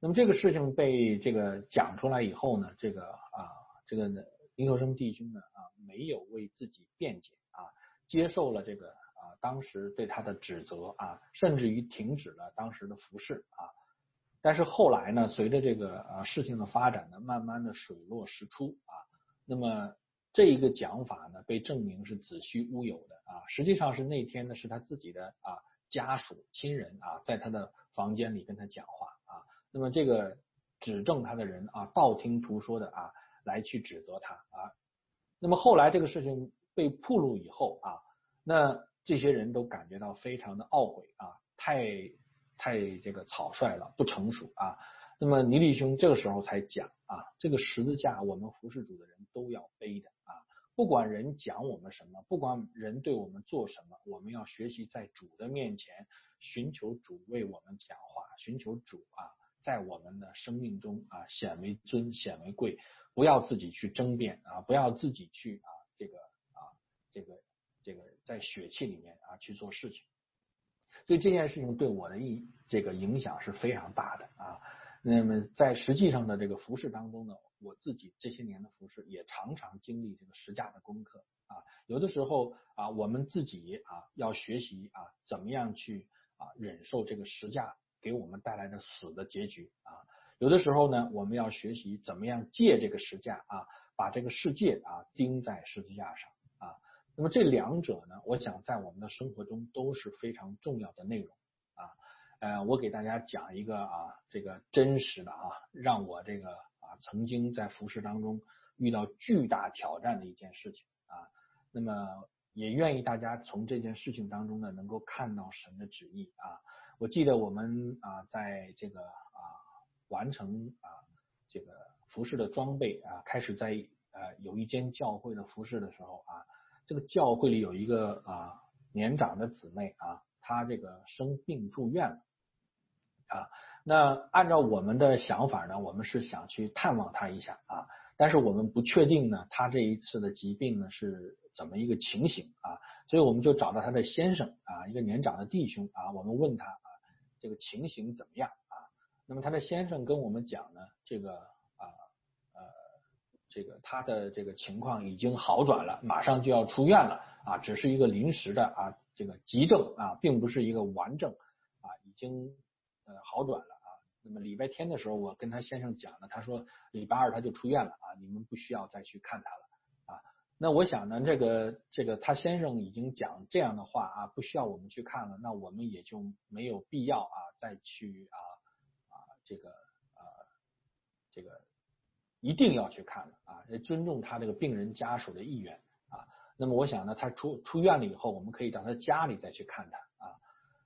[0.00, 3.50] 那么这个事情被这个讲出来以后呢，这个啊
[3.86, 4.08] 这个
[4.54, 7.66] 尼德生弟兄呢啊没有为自己辩解啊，
[8.06, 8.94] 接受了这个。
[9.40, 13.68] 当时对他的指责啊，甚至于停止了当时的服饰啊。
[14.40, 18.92] 但是后来呢，随着这个呃事情的发展呢，慢慢的水落石出啊。
[19.46, 19.90] 那么
[20.34, 23.42] 这一个讲法呢，被证明是子虚乌有的啊。
[23.48, 25.56] 实际上是那天呢，是他自己的啊
[25.88, 29.40] 家属亲人啊，在他的房间里跟他讲话啊。
[29.70, 30.36] 那么这个
[30.78, 33.10] 指证他的人啊，道听途说的啊，
[33.44, 34.70] 来去指责他啊。
[35.38, 37.96] 那么后来这个事情被曝露以后啊，
[38.42, 38.78] 那。
[39.04, 42.10] 这些人都感觉到非常的懊悔啊，太
[42.56, 44.78] 太这个草率了，不成熟啊。
[45.20, 50.34] 那么尼利兄这个时候才讲啊，这个十字架我们服侍主的人都要背的啊，
[50.74, 56.06] 不管人讲我们什么，不管人对我们做什么，我们要学习在主的面前
[56.40, 59.28] 寻求主为我们讲话，寻求主啊，
[59.62, 62.78] 在我们的生命中啊显为尊，显为贵，
[63.14, 66.58] 不要自己去争辩啊，不要自己去啊这个啊
[67.12, 67.43] 这个。
[68.24, 70.02] 在血气里面啊去做事情，
[71.06, 74.60] 所以这件事情对我的意这个影响是非常大的啊。
[75.02, 81.62] 那么在实际上的这个服饰当中呢，我自己这些年的服饰也常常经历这个实价的功课啊。
[81.86, 86.08] 有的时候啊，我们自己啊要学习啊，怎么样去
[86.38, 89.92] 啊忍受这个实价给我们带来的死的结局啊。
[90.38, 93.66] 有的时候呢，我们要学习怎么样借这个实价啊，
[93.96, 96.30] 把这个世界啊钉在十字架上。
[97.16, 101.36] 那么这两者呢，我想在我们的生活中都是非常重要的内容
[101.74, 101.86] 啊。
[102.40, 108.42] 呃，我给大家讲一个啊，这个真实的啊，让我这个啊曾经在服饰当中
[108.78, 111.30] 遇到巨大挑战的一件事情啊。
[111.70, 116.58] 那么也愿意大家从这件事情当中呢，能够看到神的旨意啊。
[116.98, 119.38] 我记得我们啊，在这个啊
[120.08, 120.90] 完成啊
[121.48, 121.72] 这个
[122.10, 123.68] 服饰的装备啊，开始在
[124.10, 126.44] 呃有一间教会的服饰的时候啊。
[126.86, 128.52] 这个教会里有一个啊
[128.92, 132.16] 年长的姊妹啊，她这个生病住院了
[133.28, 133.48] 啊。
[133.84, 142.78] 那按照我们的想法呢，我们是想去探望她一下啊，但是我们不确定呢，她这一次的疾病呢是怎么一个情形啊，
[143.08, 146.88] 所以我们就找到她的先生啊，一个年长的弟兄啊，我们问他啊，
[147.40, 148.76] 这个情形怎么样啊？
[149.26, 151.53] 那么他的先生跟我们讲呢，这个。
[153.54, 161.30] 这个他的这个情况已经好转了，马上就要出院了啊，只是一个临时的啊这个急症啊，并不是一个完症
[161.80, 162.52] 啊，已经
[163.04, 163.88] 呃好转了啊。
[164.22, 169.62] 那么礼拜天的时候，我跟他先生讲了，他说礼拜二他就出院了啊，你们不需要再去看他了
[170.06, 170.20] 啊。
[170.58, 178.36] 那我想呢，这个这个他先生已经讲这样的话啊，不需要我们去看了，那我们也就没有必要啊再去啊
[179.10, 180.26] 啊这个啊
[181.30, 181.62] 这个。
[182.44, 183.64] 一定要去看了啊！
[183.82, 185.74] 尊重他这个病人家属的意愿
[186.10, 186.20] 啊。
[186.58, 190.36] 那么我想呢，他出出院了以后，我们可以到他家里再去看他啊。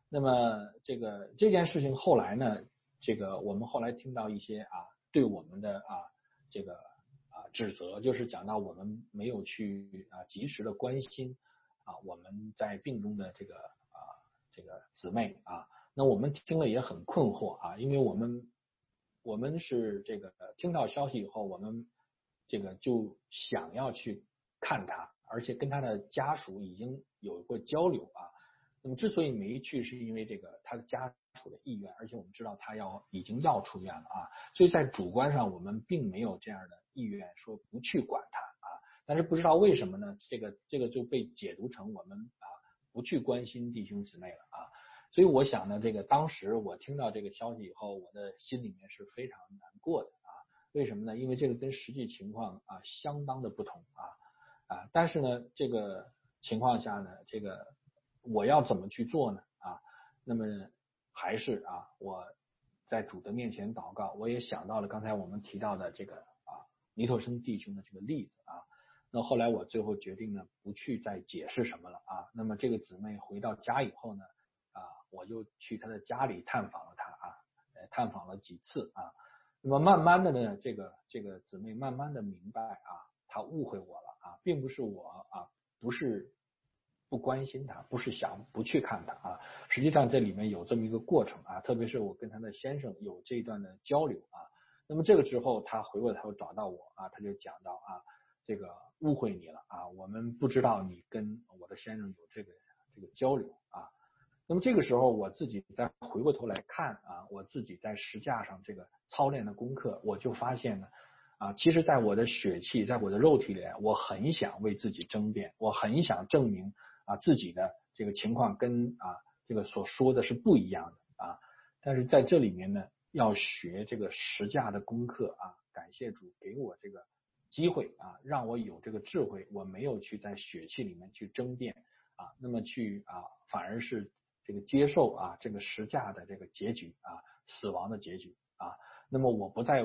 [0.09, 2.63] 那么这个这件事情后来呢，
[3.01, 6.07] 这个我们后来听到一些啊，对我们的啊
[6.49, 11.37] 这个啊指责，就是讲到我们没有去啊及时的关心
[11.83, 13.99] 啊我们在病中的这个啊
[14.53, 15.67] 这个姊妹啊。
[15.93, 18.49] 那我们听了也很困惑啊，因为我们
[19.23, 21.87] 我们是这个听到消息以后，我们
[22.47, 24.25] 这个就想要去
[24.61, 28.25] 看他，而且跟他的家属已经有过交流啊。
[28.83, 31.13] 那么之所以没去，是因为这个他的家
[31.43, 38.69] 属的意愿，而且我们知道他要已经要出院了啊，所以在主观上我们并没有这样的意愿说不去管他啊。
[39.05, 40.17] 但是不知道为什么呢？
[40.31, 42.47] 这个这个就被解读成我们啊
[42.93, 44.71] 不去关心弟兄姊妹了啊。
[45.11, 50.31] 所以我想呢，这个当时我听到这个消息以后，我的心里面是非常难过的啊。
[50.73, 51.17] 为什么呢？
[51.17, 54.89] 因为这个跟实际情况啊相当的不同啊啊。
[54.93, 56.07] 但是呢，这个
[56.43, 57.67] 情况下呢，这个
[58.23, 59.41] 我要怎么去做呢？
[59.59, 59.81] 啊，
[60.25, 60.45] 那么
[61.11, 62.23] 还是啊，我
[62.87, 66.53] 在主的面前祷告，我也想到了刚才我们提到的这个啊
[66.93, 68.61] 尼特生弟兄的这个例子啊。
[69.11, 72.29] 那后来我最后决定呢，不去再解释什么了啊。
[72.35, 74.23] 那么这个姊妹回到家以后呢？
[75.11, 77.35] 我就去他的家里探访了他啊，
[77.75, 79.13] 呃，探访了几次啊。
[79.61, 82.91] 那么慢慢的呢，这个这个姊妹慢慢的明白啊，
[83.27, 85.51] 她误会我了啊，并不是我啊，
[85.81, 86.33] 不是
[87.09, 89.41] 不关心他，不是想不去看他啊。
[89.69, 94.39] 实际上这里面有这么一个过程啊，特别是我跟他的先生有这一段的交流啊。
[94.87, 98.01] 那么这个之后，他回过头找到我啊，他就讲到啊，
[98.47, 102.53] 这个误会你了啊，我们不知道你跟我的先生有这个
[102.95, 103.91] 这个交流啊。
[104.51, 110.89] 那么这个时候，我自己再回过头来看啊，我自己在石架上这个操练的功课，我就发现呢，
[111.37, 116.73] 啊，其实，在我的血气，在我的肉体里，我很想为自己争辩，我很想证明
[117.05, 121.39] 啊自己的这个情况跟啊这个所说的是不一样的啊。
[121.83, 122.83] 但是在这里面呢，
[123.13, 127.05] 要学这个实架的功课啊，感谢主给我这个
[127.51, 131.77] 机会啊，让我有这个智慧，我没有去在血气里面去争辩
[132.17, 134.11] 啊，那么去啊，反而是。
[134.49, 138.73] 这个接受啊，这个实价的这个结局啊，死亡的结局啊，
[139.11, 139.83] 那么我不再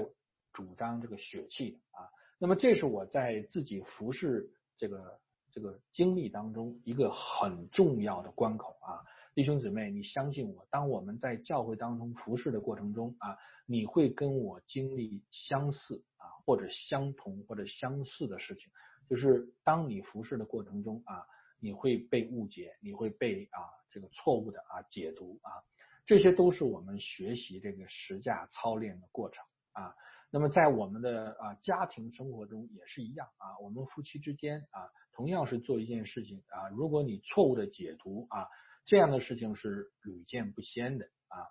[0.54, 2.08] 主张这个血气啊，
[2.40, 5.20] 那么这是我在自己服侍这个
[5.52, 9.04] 这个经历当中一个很重要的关口啊，
[9.36, 18.72] 弟兄姊妹，你相信我，当我们在教会当中服侍的过程中啊，你会跟我经历相似啊，或者相同或者相似的事情，
[19.10, 21.28] 就是当你服侍的过程中啊，
[21.60, 23.83] 你会被误解，你会被啊。
[23.94, 25.62] 这个错误的啊解读啊，
[26.06, 29.94] 这些都是我们学习这个实价操练的过程啊。
[30.32, 38.48] 那么在我们的啊家庭生活中也是一样啊，我们夫妻之间啊，同样是做一件事情啊，如果你错误的解读啊，
[38.86, 41.46] 这样的事情是屡见不鲜的啊。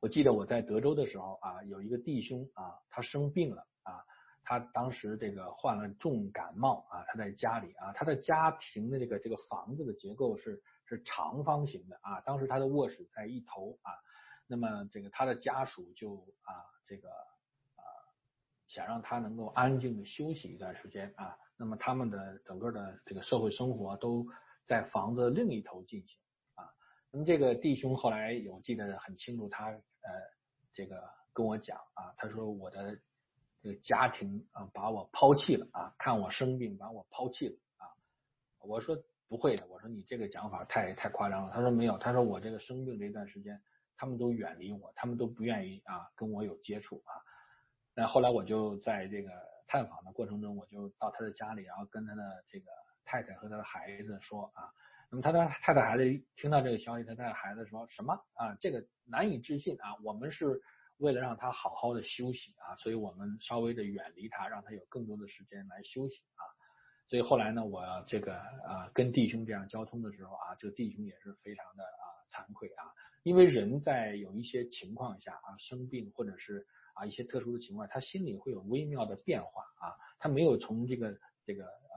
[0.00, 4.02] 我记得我在德州的时候啊，有一个弟兄啊，他生病了啊。
[4.44, 10.60] 他当时这个患了重感冒啊，他在家里啊，他的家庭的这个这个房子的结构是
[10.96, 13.92] 是长方形的啊，当时他的卧室在一头啊，
[14.46, 16.52] 那么这个他的家属就啊
[16.86, 17.82] 这个啊
[18.68, 24.26] 想让他能够安静的休息一段时间啊，那么他们的整个的这个社会生活都
[24.66, 26.18] 在房子另一头进行
[26.54, 26.68] 啊，
[27.10, 29.80] 那么这个弟兄后来有记得很清楚，他呃
[30.74, 32.98] 这个跟我讲啊，他说我的。
[33.64, 35.94] 这个家庭啊，把我抛弃了啊！
[35.96, 37.86] 看我生病，把我抛弃了啊！
[38.58, 38.96] 我说
[39.32, 41.52] 不会的，我说你这个讲法太太夸张了。
[41.54, 43.58] 他说没有，他说我这个生病这段时间，
[43.96, 47.16] 他们都远离我，他们都不愿意啊跟我有接触啊。
[47.94, 49.30] 那后来我就在这个
[49.66, 52.66] 探访的过程中，我就到他的家里，然后跟他的这个
[53.06, 54.68] 太太和他的孩子说啊。
[55.10, 56.04] 那么他的太太孩子
[56.36, 58.54] 听到这个消息，他的孩子说什么啊？
[58.60, 59.96] 这个难以置信啊！
[60.04, 60.60] 我们是。
[60.98, 66.42] 为了让他好好的休息啊，所以我们稍微的远离他，让他有更多的时间来休息啊。
[67.08, 72.84] 所以后来呢，我这个啊跟弟兄这样交通的时候啊，这个弟兄也是非常的啊惭愧啊，
[73.22, 81.96] 因为人在有一些情况下啊生病或者是啊一些特殊的情况，他心里会有微妙的变化啊，他没有从这个这个啊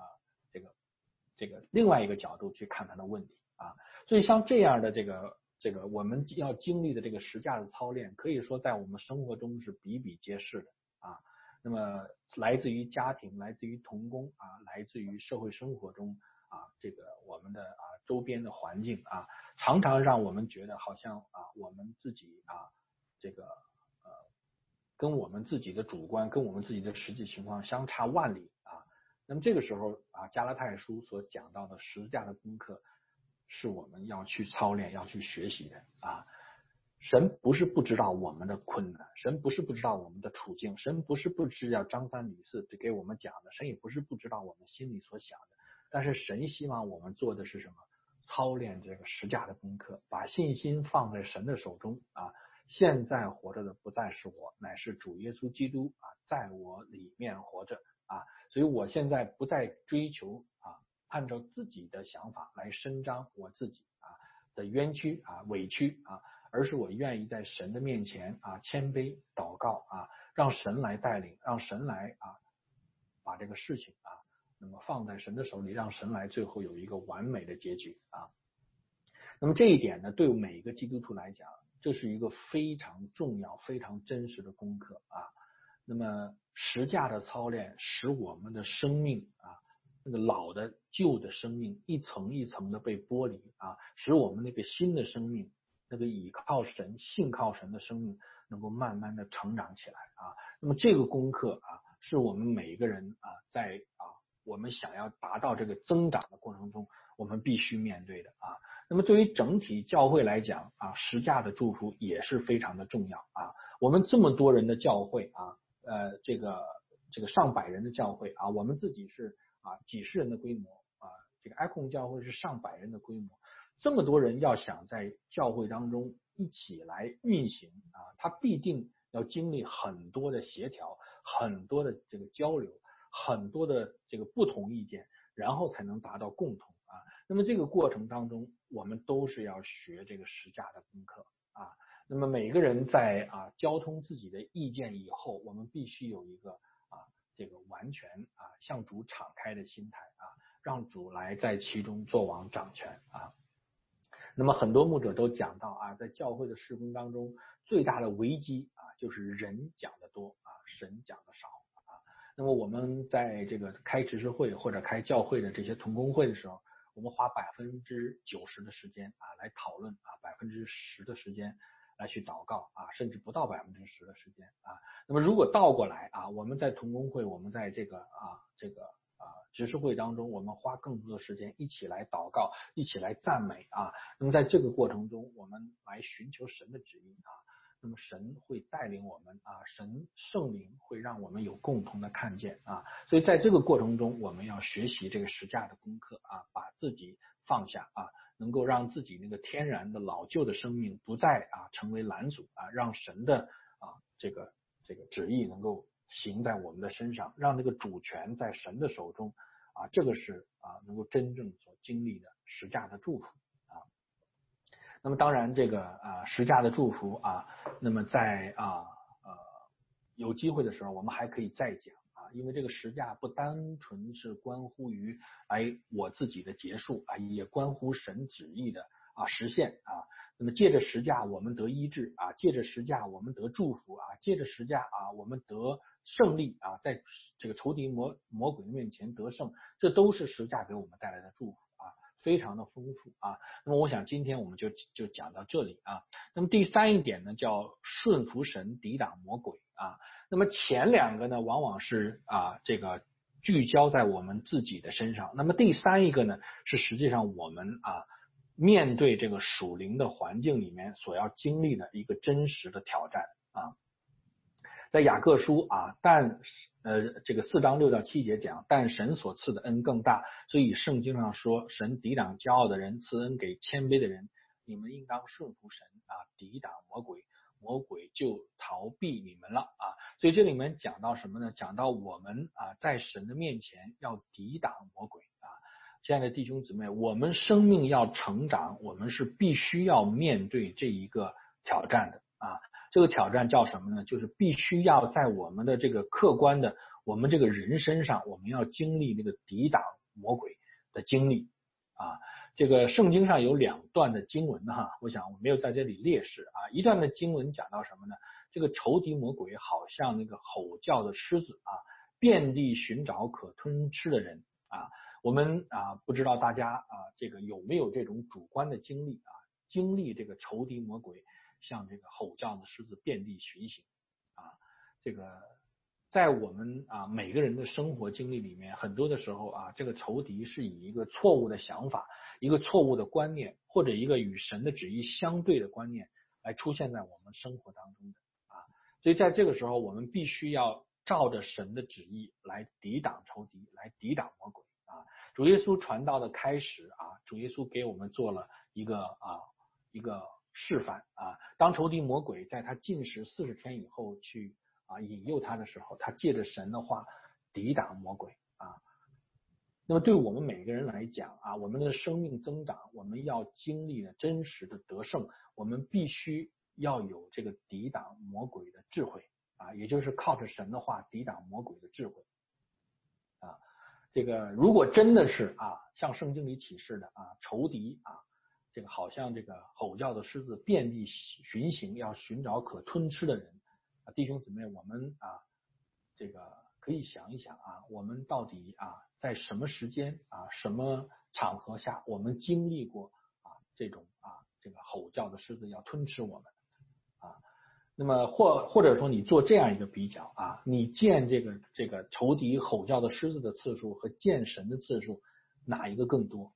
[0.52, 0.74] 这个
[1.38, 3.74] 这个另外一个角度去看他的问题啊，
[4.08, 5.38] 所以像这样的这个。
[5.58, 10.68] 这个我们要经历的这个实价的操练，可以说在我们生活中是比比皆是的
[11.00, 11.18] 啊。
[11.66, 12.06] 那么
[12.36, 16.16] 来自于家庭，来自于童工啊，来自于社会生活中
[16.48, 19.26] 啊，这个我们的啊周边的环境啊，
[19.58, 22.70] 常常让我们觉得好像啊我们自己啊
[23.20, 23.46] 这个
[24.04, 24.12] 呃
[24.96, 28.86] 跟我们自己的主观跟我们自己的实际情况相差万里啊。
[29.26, 32.80] 那么这个时候啊，加拉太书所讲到的实价的功课。
[33.48, 36.26] 是我们要去操练、要去学习的啊！
[37.00, 45.48] 神不是不知道我们的困难，神不是不知道我们的处境，神不是不知道张三李四给我们讲的，神也不是不知道我们心里所想的。
[45.92, 47.76] 但是神希望我们做的是什么？
[48.28, 52.34] 操练这个实价的功课，把信心放在神的手中啊！
[52.68, 57.76] 现在活着的不再是我，乃是主耶稣基督啊，在我里面活着
[58.08, 58.24] 啊。
[58.50, 60.74] 所以我现在不再追求啊，
[61.08, 64.10] 按照自己的想法来伸张我自己啊
[64.56, 66.20] 的冤屈啊委屈啊，
[66.56, 72.32] 而是我愿意在神的面前啊谦卑祷告啊，让神来带领，让神来啊
[73.26, 74.10] 把这个事情啊，
[74.58, 78.32] 那么放在神的手里，让神来最后有一个完美的结局啊。
[79.42, 81.46] 那么这一点呢，对每一个基督徒来讲，
[81.82, 85.20] 这是一个非常重要、非常真实的功课啊。
[85.84, 89.60] 那么实价的操练，使我们的生命啊，
[90.06, 95.52] 那个老的、旧的生命一层一层的被剥离啊，使我们那个新的生命，
[95.90, 98.18] 那个倚靠神、信靠神的生命，
[98.50, 100.34] 能够慢慢的成长起来啊。
[100.60, 104.06] 那么这个功课啊，是我们每一个人啊，在啊，
[104.44, 108.56] 我们想要达到这个增长的过程中，我们必须面对的啊。
[108.88, 113.54] 那么对于整体教会来讲啊，十架的祝福也是非常的重要啊。
[113.80, 116.64] 我们这么多人的教会啊，呃，这个
[117.12, 121.10] 这个上百人的教会啊，我们自己是啊几十人的规模啊，
[121.44, 123.30] 这个 icon 教会是上百人的规模，
[123.80, 132.72] 这么多人要想在教会当中一起来运行啊，他必定要经历很多的协调，很多的这个交流，
[133.12, 137.00] 很多的这个不同意见，然后才能达到共同啊。
[137.28, 141.72] 那么这个过程当中，我们都是要学这个实价的功课啊。
[142.08, 146.52] 那么每个人在啊交通自己的意见以后，我们必须有一个
[146.90, 147.00] 啊
[147.38, 150.26] 这个完全啊向主敞开的心态啊，
[150.62, 153.34] 让主来在其中做王掌权啊。
[154.38, 157.34] 那么很多牧者都讲到啊，在教会的施工当中，
[157.64, 161.48] 最大的危机啊就是人讲的多啊，神讲的少
[161.86, 161.96] 啊。
[162.36, 166.62] 那么我们在这个开执事会或者开教会的这些同工会的时候，
[166.94, 171.58] 我们花百分之九十的时间啊来讨论啊，百分之十的时间
[171.98, 174.76] 来去祷告啊，甚至不到百分之十的时间啊。
[175.08, 178.82] 那么如果倒过来啊，我们在同工会，我们在这个啊这个
[179.56, 183.90] 执事会当中，我们花更多的时间一起来祷告，一起来赞美啊。
[184.20, 187.32] 那么在这个过程中，我们来寻求神的旨意啊。
[187.82, 203.42] 那么神会带领我们啊，神圣灵会让我们有共同的看见啊，所以在这个过程中，我们要学习这个实价的功课啊，把自己放下啊，能够让自己那个天然的老旧的生命不再啊成为拦阻啊，让神的
[203.78, 203.88] 啊
[204.18, 204.52] 这个
[204.84, 209.34] 这个旨意能够行在我们的身上，让这个主权在神的手中
[209.74, 213.26] 啊，这个是啊能够真正所经历的实价的祝福
[213.68, 213.82] 啊。
[215.02, 217.46] 那么当然，这个啊十架的祝福啊，
[217.80, 218.86] 那么在啊
[219.24, 219.38] 呃
[220.16, 228.82] 有机会的时候，我们还可以再讲啊，因为这个十架不单纯是关乎于哎我自己的结束啊，也关乎神旨意的
[229.16, 230.06] 啊实现啊。
[230.38, 237.02] 那么借着十架，我们得医治啊；借着十架，我们得祝福啊；借着十架啊，我们得胜利啊，在
[237.38, 241.92] 这个仇敌魔魔鬼面前得胜，这都是十架给我们带来的祝福啊。
[242.24, 246.02] 非常的丰富啊，那么我想今天我们就就讲到这里啊。
[246.34, 250.00] 那么第三一点呢，叫顺服神，抵挡魔鬼啊。
[250.30, 253.04] 那么前两个呢，往往是啊这个
[253.44, 255.34] 聚焦在我们自己的身上。
[255.36, 258.06] 那么第三一个呢，是实际上我们啊
[258.56, 263.76] 面对这个属灵的环境里面所要经历的一个真实的挑战啊。
[264.96, 266.40] 在雅各书啊，但
[266.84, 274.30] 呃这个四章六到七节讲，但神所赐的恩更大，所以圣经上说，神抵挡骄傲的人，赐恩给谦卑的人。
[274.64, 277.26] 你们应当顺服神啊，抵挡魔鬼，
[277.60, 279.84] 魔鬼就逃避你们了啊。
[280.22, 281.52] 所以这里面讲到什么呢？
[281.54, 285.52] 讲到我们啊，在神的面前要抵挡魔鬼啊。
[286.04, 291.34] 亲爱的弟兄姊妹，我们生命要成长，我们是必须要面对这一个
[291.66, 292.62] 挑战的啊。
[292.96, 294.06] 这个挑战叫什么呢？
[294.06, 299.84] 就是必须要在我们的这个客观的我们这个人身上，我们要经历那个抵挡
[300.14, 300.58] 魔鬼
[300.94, 301.50] 的经历
[301.96, 302.18] 啊。
[302.56, 306.72] 这个圣经上有两段的经文哈，我想我没有在这里列示啊。
[306.72, 308.16] 一段的经文讲到什么呢？
[308.54, 311.76] 这个仇敌魔鬼好像那个吼叫的狮子啊，
[312.18, 314.88] 遍地寻找可吞吃的人啊。
[315.22, 319.36] 我们啊，不知道大家啊，这个有没有这种主观的经历啊？
[319.68, 321.22] 经历这个仇敌魔鬼。
[321.68, 323.84] 像这个吼叫的狮子遍地巡行
[324.36, 324.54] 啊，
[325.02, 325.28] 这个
[326.12, 332.08] 在我们啊每个人的生活经历里面，很多的时候啊，这个仇敌是以一个错误的想法、
[332.40, 336.08] 一个错误的观念，或者一个与神的旨意相对的观念
[336.44, 338.62] 来出现在我们生活当中的啊。
[339.02, 345.02] 所以在这个时候，我们必须要照着神的旨意来抵挡仇敌，来抵挡魔鬼啊。
[345.34, 349.42] 主耶稣传道的开始啊，主耶稣给我们做了一个啊
[349.92, 350.22] 一个。
[350.56, 351.38] 示范啊。
[351.58, 354.56] 当仇敌魔鬼在他进食四十天以后去
[354.88, 357.06] 啊引诱他的时候，他借着神的话
[357.54, 358.74] 抵挡魔鬼啊。
[359.86, 369.24] 那么对我们每个人来讲啊，我们的生命增长，我们要经历的真实的得胜，我们必须要有这个抵挡魔鬼的智慧
[369.58, 372.24] 啊，也就是靠着神的话抵挡魔鬼的智慧
[373.40, 373.56] 啊。
[374.12, 378.18] 这个如果真的是啊，像圣经里启示的啊，仇敌啊，
[378.76, 383.48] 这个好像这个吼叫的狮子遍地巡行，要寻找可吞吃的人
[384.04, 385.42] 啊，弟兄姊妹，我们啊，
[386.16, 386.46] 这个
[386.82, 389.02] 可以想一想啊，我们到底啊。
[389.18, 393.12] 在什么时间啊，什么场合下，我们经历过
[393.42, 394.30] 啊这种啊
[394.62, 396.44] 这个吼叫的狮子要吞吃我们
[397.18, 397.34] 啊？
[397.96, 405.24] 那么或或者说你做这样一个比较啊，你见这个这个仇敌吼叫的狮子的次数和见神的次数
[405.66, 406.54] 哪一个更多？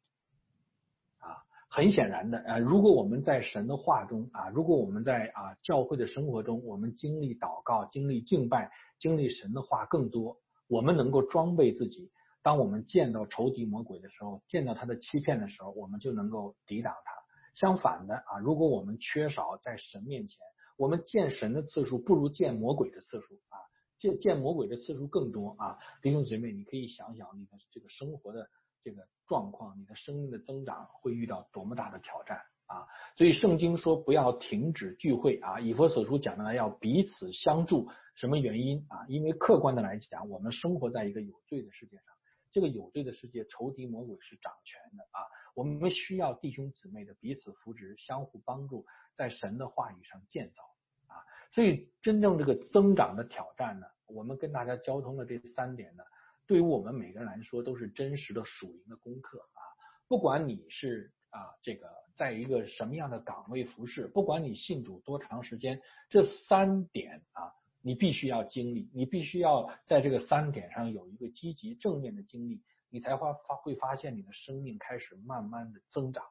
[1.71, 12.11] 很显然的啊，如果我们在神的话中啊，如果我们在啊教会的生活中，我们经历祷告、经历敬拜、经历神的话更多，我们能够装备自己。
[12.41, 17.11] 当我们见到仇敌魔鬼的时候，见到他的欺骗的时候，我们就能够抵挡他。
[17.53, 20.39] 相反的啊，如果我们缺少在神面前，
[20.77, 23.59] 我们见神的次数不如见魔鬼的次数啊，
[23.99, 25.77] 见见魔鬼的次数更多啊。
[26.01, 28.49] 弟兄姊妹，你可以想想你的这个生活的
[28.83, 32.87] 这个状况，你的生命的增长会遇到多么大的挑战啊！
[33.15, 37.89] 所以圣经说不要停止聚会啊，以佛所书讲的要彼此相助。
[38.15, 39.05] 什么原因啊？
[39.07, 42.05] 因为客观的来讲，我们生活在一个有罪的世界上。
[42.51, 45.21] 这个有罪的世界，仇敌魔鬼是掌权的啊！
[45.53, 50.63] 我们需要弟兄姊妹的彼此扶持，相互帮助，在神的话语上建造
[51.13, 51.21] 啊！
[51.53, 56.03] 所以，真正这个增长的挑战呢，我们跟大家交通的这三点呢，
[56.49, 59.61] 对于我们每个人来说，都是真实的属灵的功课啊！
[60.07, 65.79] 不管你是啊这个在一个什么样的岗位服侍，不管你信主多长时间，
[66.09, 67.53] 这三点啊。
[67.81, 76.25] 你必须要经历，你必须要在这个三点上有一个积极正面的经历，你才会发会发现你的生命开始慢慢的增长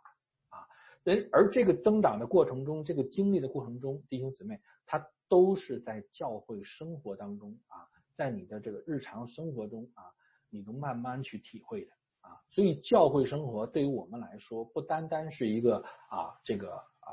[0.51, 0.61] 啊。
[1.07, 7.89] 而而这个增长的过程中，这个经历的过程中，弟兄姊妹，他都是在教会生活当中啊，
[8.19, 10.03] 在你的这个日常生活中啊，
[10.51, 12.43] 你能慢慢去体会的啊。
[12.51, 15.77] 所以教会生活对于我们来说，不单单是一个
[16.11, 17.11] 啊这个啊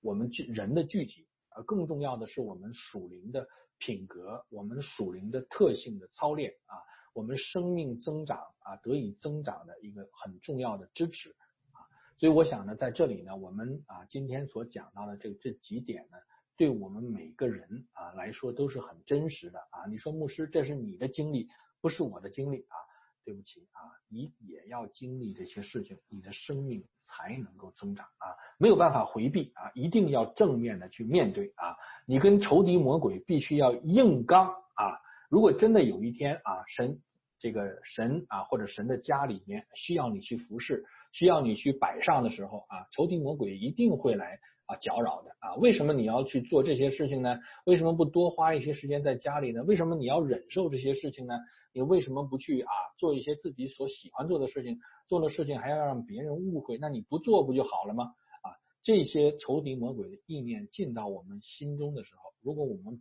[0.00, 3.46] 我们聚人的聚集，而更重要的是我们属灵的。
[3.78, 6.80] 品格，我们属灵的特性的操练啊，
[7.12, 11.28] 我们生命增长啊得以增长的一个很重要的支持
[11.74, 11.84] 啊，
[12.16, 16.16] 所以我想呢，在这里呢，我们啊今天所讲到的这这几点呢，
[16.56, 19.86] 对我们每个人啊来说都是很真实的啊。
[19.88, 21.48] 你说牧师，这是你的经历，
[21.80, 22.76] 不是我的经历啊。
[23.24, 31.74] 对不起啊，你也要经历这些事情，你的生命才能够增长啊，没有办法回避啊，一定要正面的去面对啊，
[32.06, 37.00] 你跟仇敌魔鬼必须要硬刚啊，如果真的有一天啊，神
[37.40, 44.38] 这个神啊或者神的家里面需要你去服侍，需要你去摆上的时候啊，仇敌魔鬼一定会来。
[44.66, 47.38] 啊，搅扰的啊，为什么你要去做这些事情呢？
[47.64, 49.62] 为什么不多花一些时间在家里呢？
[49.62, 51.34] 为什么你要忍受这些事情呢？
[51.72, 54.80] 你为什么不去啊做一些自己所喜欢做的事情？
[55.06, 58.06] 做的事情还要让别人误会，那你不做不就好了吗？
[58.42, 58.50] 啊，
[58.82, 63.00] 这些仇敌魔鬼的意念进到我们心中的时候，如果我们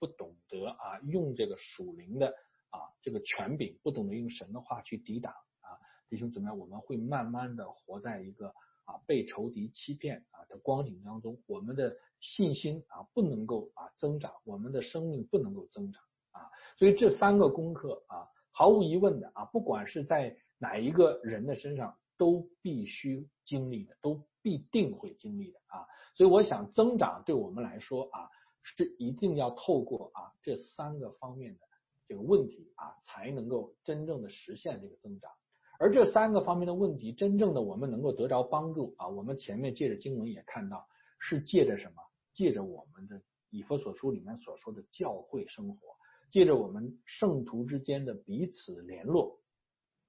[0.00, 2.30] 不懂得啊用这个属灵的
[2.70, 5.78] 啊这个权柄，不懂得用神的话去抵挡啊，
[6.08, 8.52] 弟兄姊妹，我们会慢慢的活在一个。
[8.86, 16.50] 啊，被仇敌欺骗啊的光景当中，我们的信心啊不能够啊增长，我们的生命不能够增长啊。
[16.78, 25.86] 所以这三个功课啊，毫无疑问的啊，不管是在哪一个人的身上，都必须经历的，都必定会经历的啊。
[26.14, 28.30] 所以我想，增长对我们来说啊，
[28.62, 31.60] 是一定要透过啊这三个方面的
[32.06, 35.30] 这个问题啊，才能够真正的实现这个增长。
[35.78, 39.06] 而这三个方面的问题，真正的我们能够得着帮助啊！
[39.06, 40.86] 我们前面借着经文也看到，
[41.18, 42.02] 是借着什么？
[42.32, 43.20] 借着我们的
[43.50, 45.96] 以佛所书里面所说的教会生活，
[46.30, 49.38] 借着我们圣徒之间的彼此联络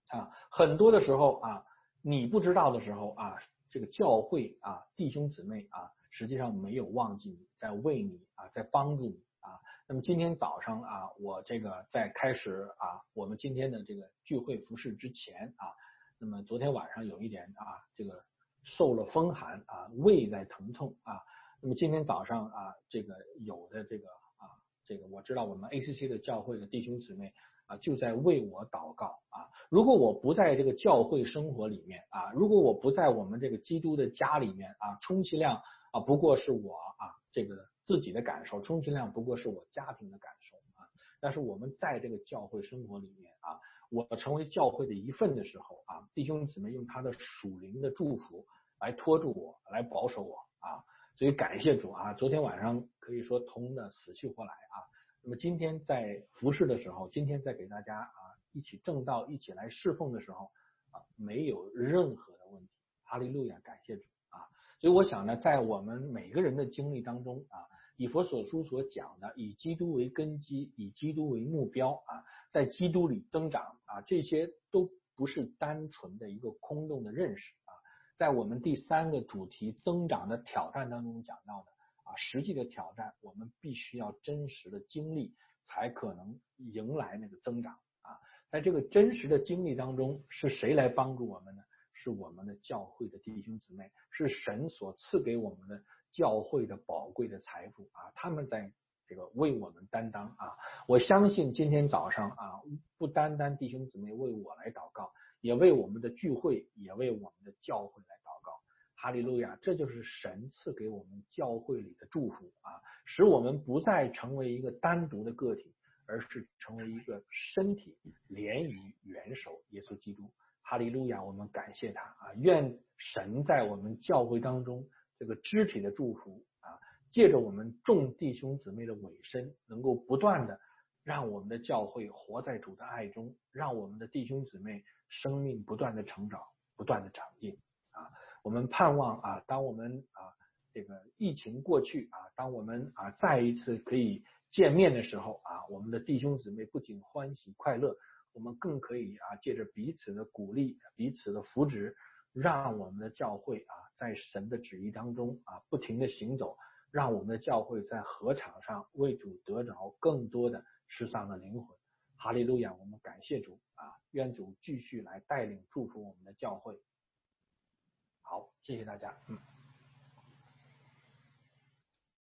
[0.07, 0.29] 啊！
[0.49, 1.65] 很多的时候啊，
[2.01, 3.35] 你不知道的时候啊，
[3.69, 9.21] 这个教会啊，弟兄姊妹啊，实际上没有忘记你，在为你啊，在帮助你。
[9.89, 15.71] 那么今天早上啊，我这个在开始啊，我们今天的这个聚会服饰之前啊，
[16.19, 18.21] 那么昨天晚上有一点啊，这个
[18.65, 21.23] 受了风寒啊，胃在疼痛啊，
[21.61, 24.51] 那么今天早上啊，这个有的这个啊，
[24.85, 27.33] 这个我知道我们 ACC 的教会的弟兄姊妹
[27.67, 29.47] 啊，就在为我祷告啊。
[29.69, 35.61] 如果我不在这个教会生活里面啊，如果我不在我们这个基督的家里面啊，充其量
[35.93, 37.55] 啊，不过是我啊这个
[37.87, 40.85] 自己的感受，充其量不过是我家庭的感受啊。
[41.21, 43.57] 但是我们在这个教会生活里面啊，
[43.89, 48.45] 我成为教会的一份的时候啊，弟兄姊妹用他的属灵的祝福
[48.81, 50.83] 来托住我，来保守我啊。
[51.15, 52.13] 所以感谢主啊！
[52.13, 54.77] 昨天晚上可以说通的死去活来啊。
[55.23, 58.21] 那么今天在服侍的时候，今天在给大家啊
[58.51, 60.51] 一起正道、一起来侍奉的时候
[60.91, 62.69] 啊，没有任何的问题。
[63.03, 64.45] 哈利路亚，感谢主啊！
[64.79, 67.65] 所以我想呢，在我们每个人的经历当中啊，
[67.97, 77.73] 以佛所书所讲的，以基督为根基，以基督为目标啊，在基督里增长啊，这些都不是单纯的一个空洞的认识啊。
[78.15, 81.71] 在我们第三个主题增长的挑战当中讲到的
[82.03, 85.35] 啊，实际的挑战，我们必须要真实的经历，
[85.65, 88.13] 才可能迎来那个增长啊。
[88.51, 91.63] 在这个真实的经历当中，是谁来帮助我们呢？
[91.99, 95.83] 是我们的教会的弟兄姊妹，是神所赐给我们的
[96.17, 98.09] 教会的宝贵的财富啊。
[98.15, 98.71] 他们在
[99.05, 100.57] 这个为我们担当啊。
[100.87, 102.61] 我相信今天早上啊，
[102.97, 105.13] 不单单弟兄姊妹为我来祷告。
[105.39, 108.59] 也为我们的聚会，也为我们的教会来祷告，
[108.95, 109.55] 哈利路亚！
[109.61, 115.75] 这就是神赐给我们教会里的祝福啊，使我们不再成为一个单独的个体，
[116.07, 117.95] 而是成为一个身体，
[118.27, 120.23] 连于元首耶稣基督。
[120.63, 121.23] 哈利路亚！
[121.23, 122.33] 我们感谢他啊！
[122.37, 130.59] 愿神在我们教会当中这个肢体的祝福啊，借着我们众弟兄姊妹的委身，能够不断的
[131.03, 134.83] 让我们的教会活在主的爱中，让我们的弟兄姊妹。
[135.09, 136.41] 生命不断的成长，
[136.75, 137.57] 不断的长进
[137.91, 138.11] 啊！
[138.43, 140.35] 我们盼望啊，当我们啊
[140.73, 147.95] 这个疫情过去啊，当我们啊再一次可以见面的时候啊，我们的弟兄姊妹不仅欢喜快乐，
[148.33, 151.95] 我们更可以啊借着彼此的鼓励、彼此的扶持，
[152.33, 156.57] 让我们的教会啊在神的旨意当中啊不停的行走，
[156.91, 161.77] 让我们的教会在河场上为主得着更多的失丧的灵魂。
[162.15, 162.73] 哈利路亚！
[162.73, 166.79] 我们感谢主啊，愿主继续来带领祝福我们的教会。
[168.21, 169.56] 好，谢谢大家，嗯。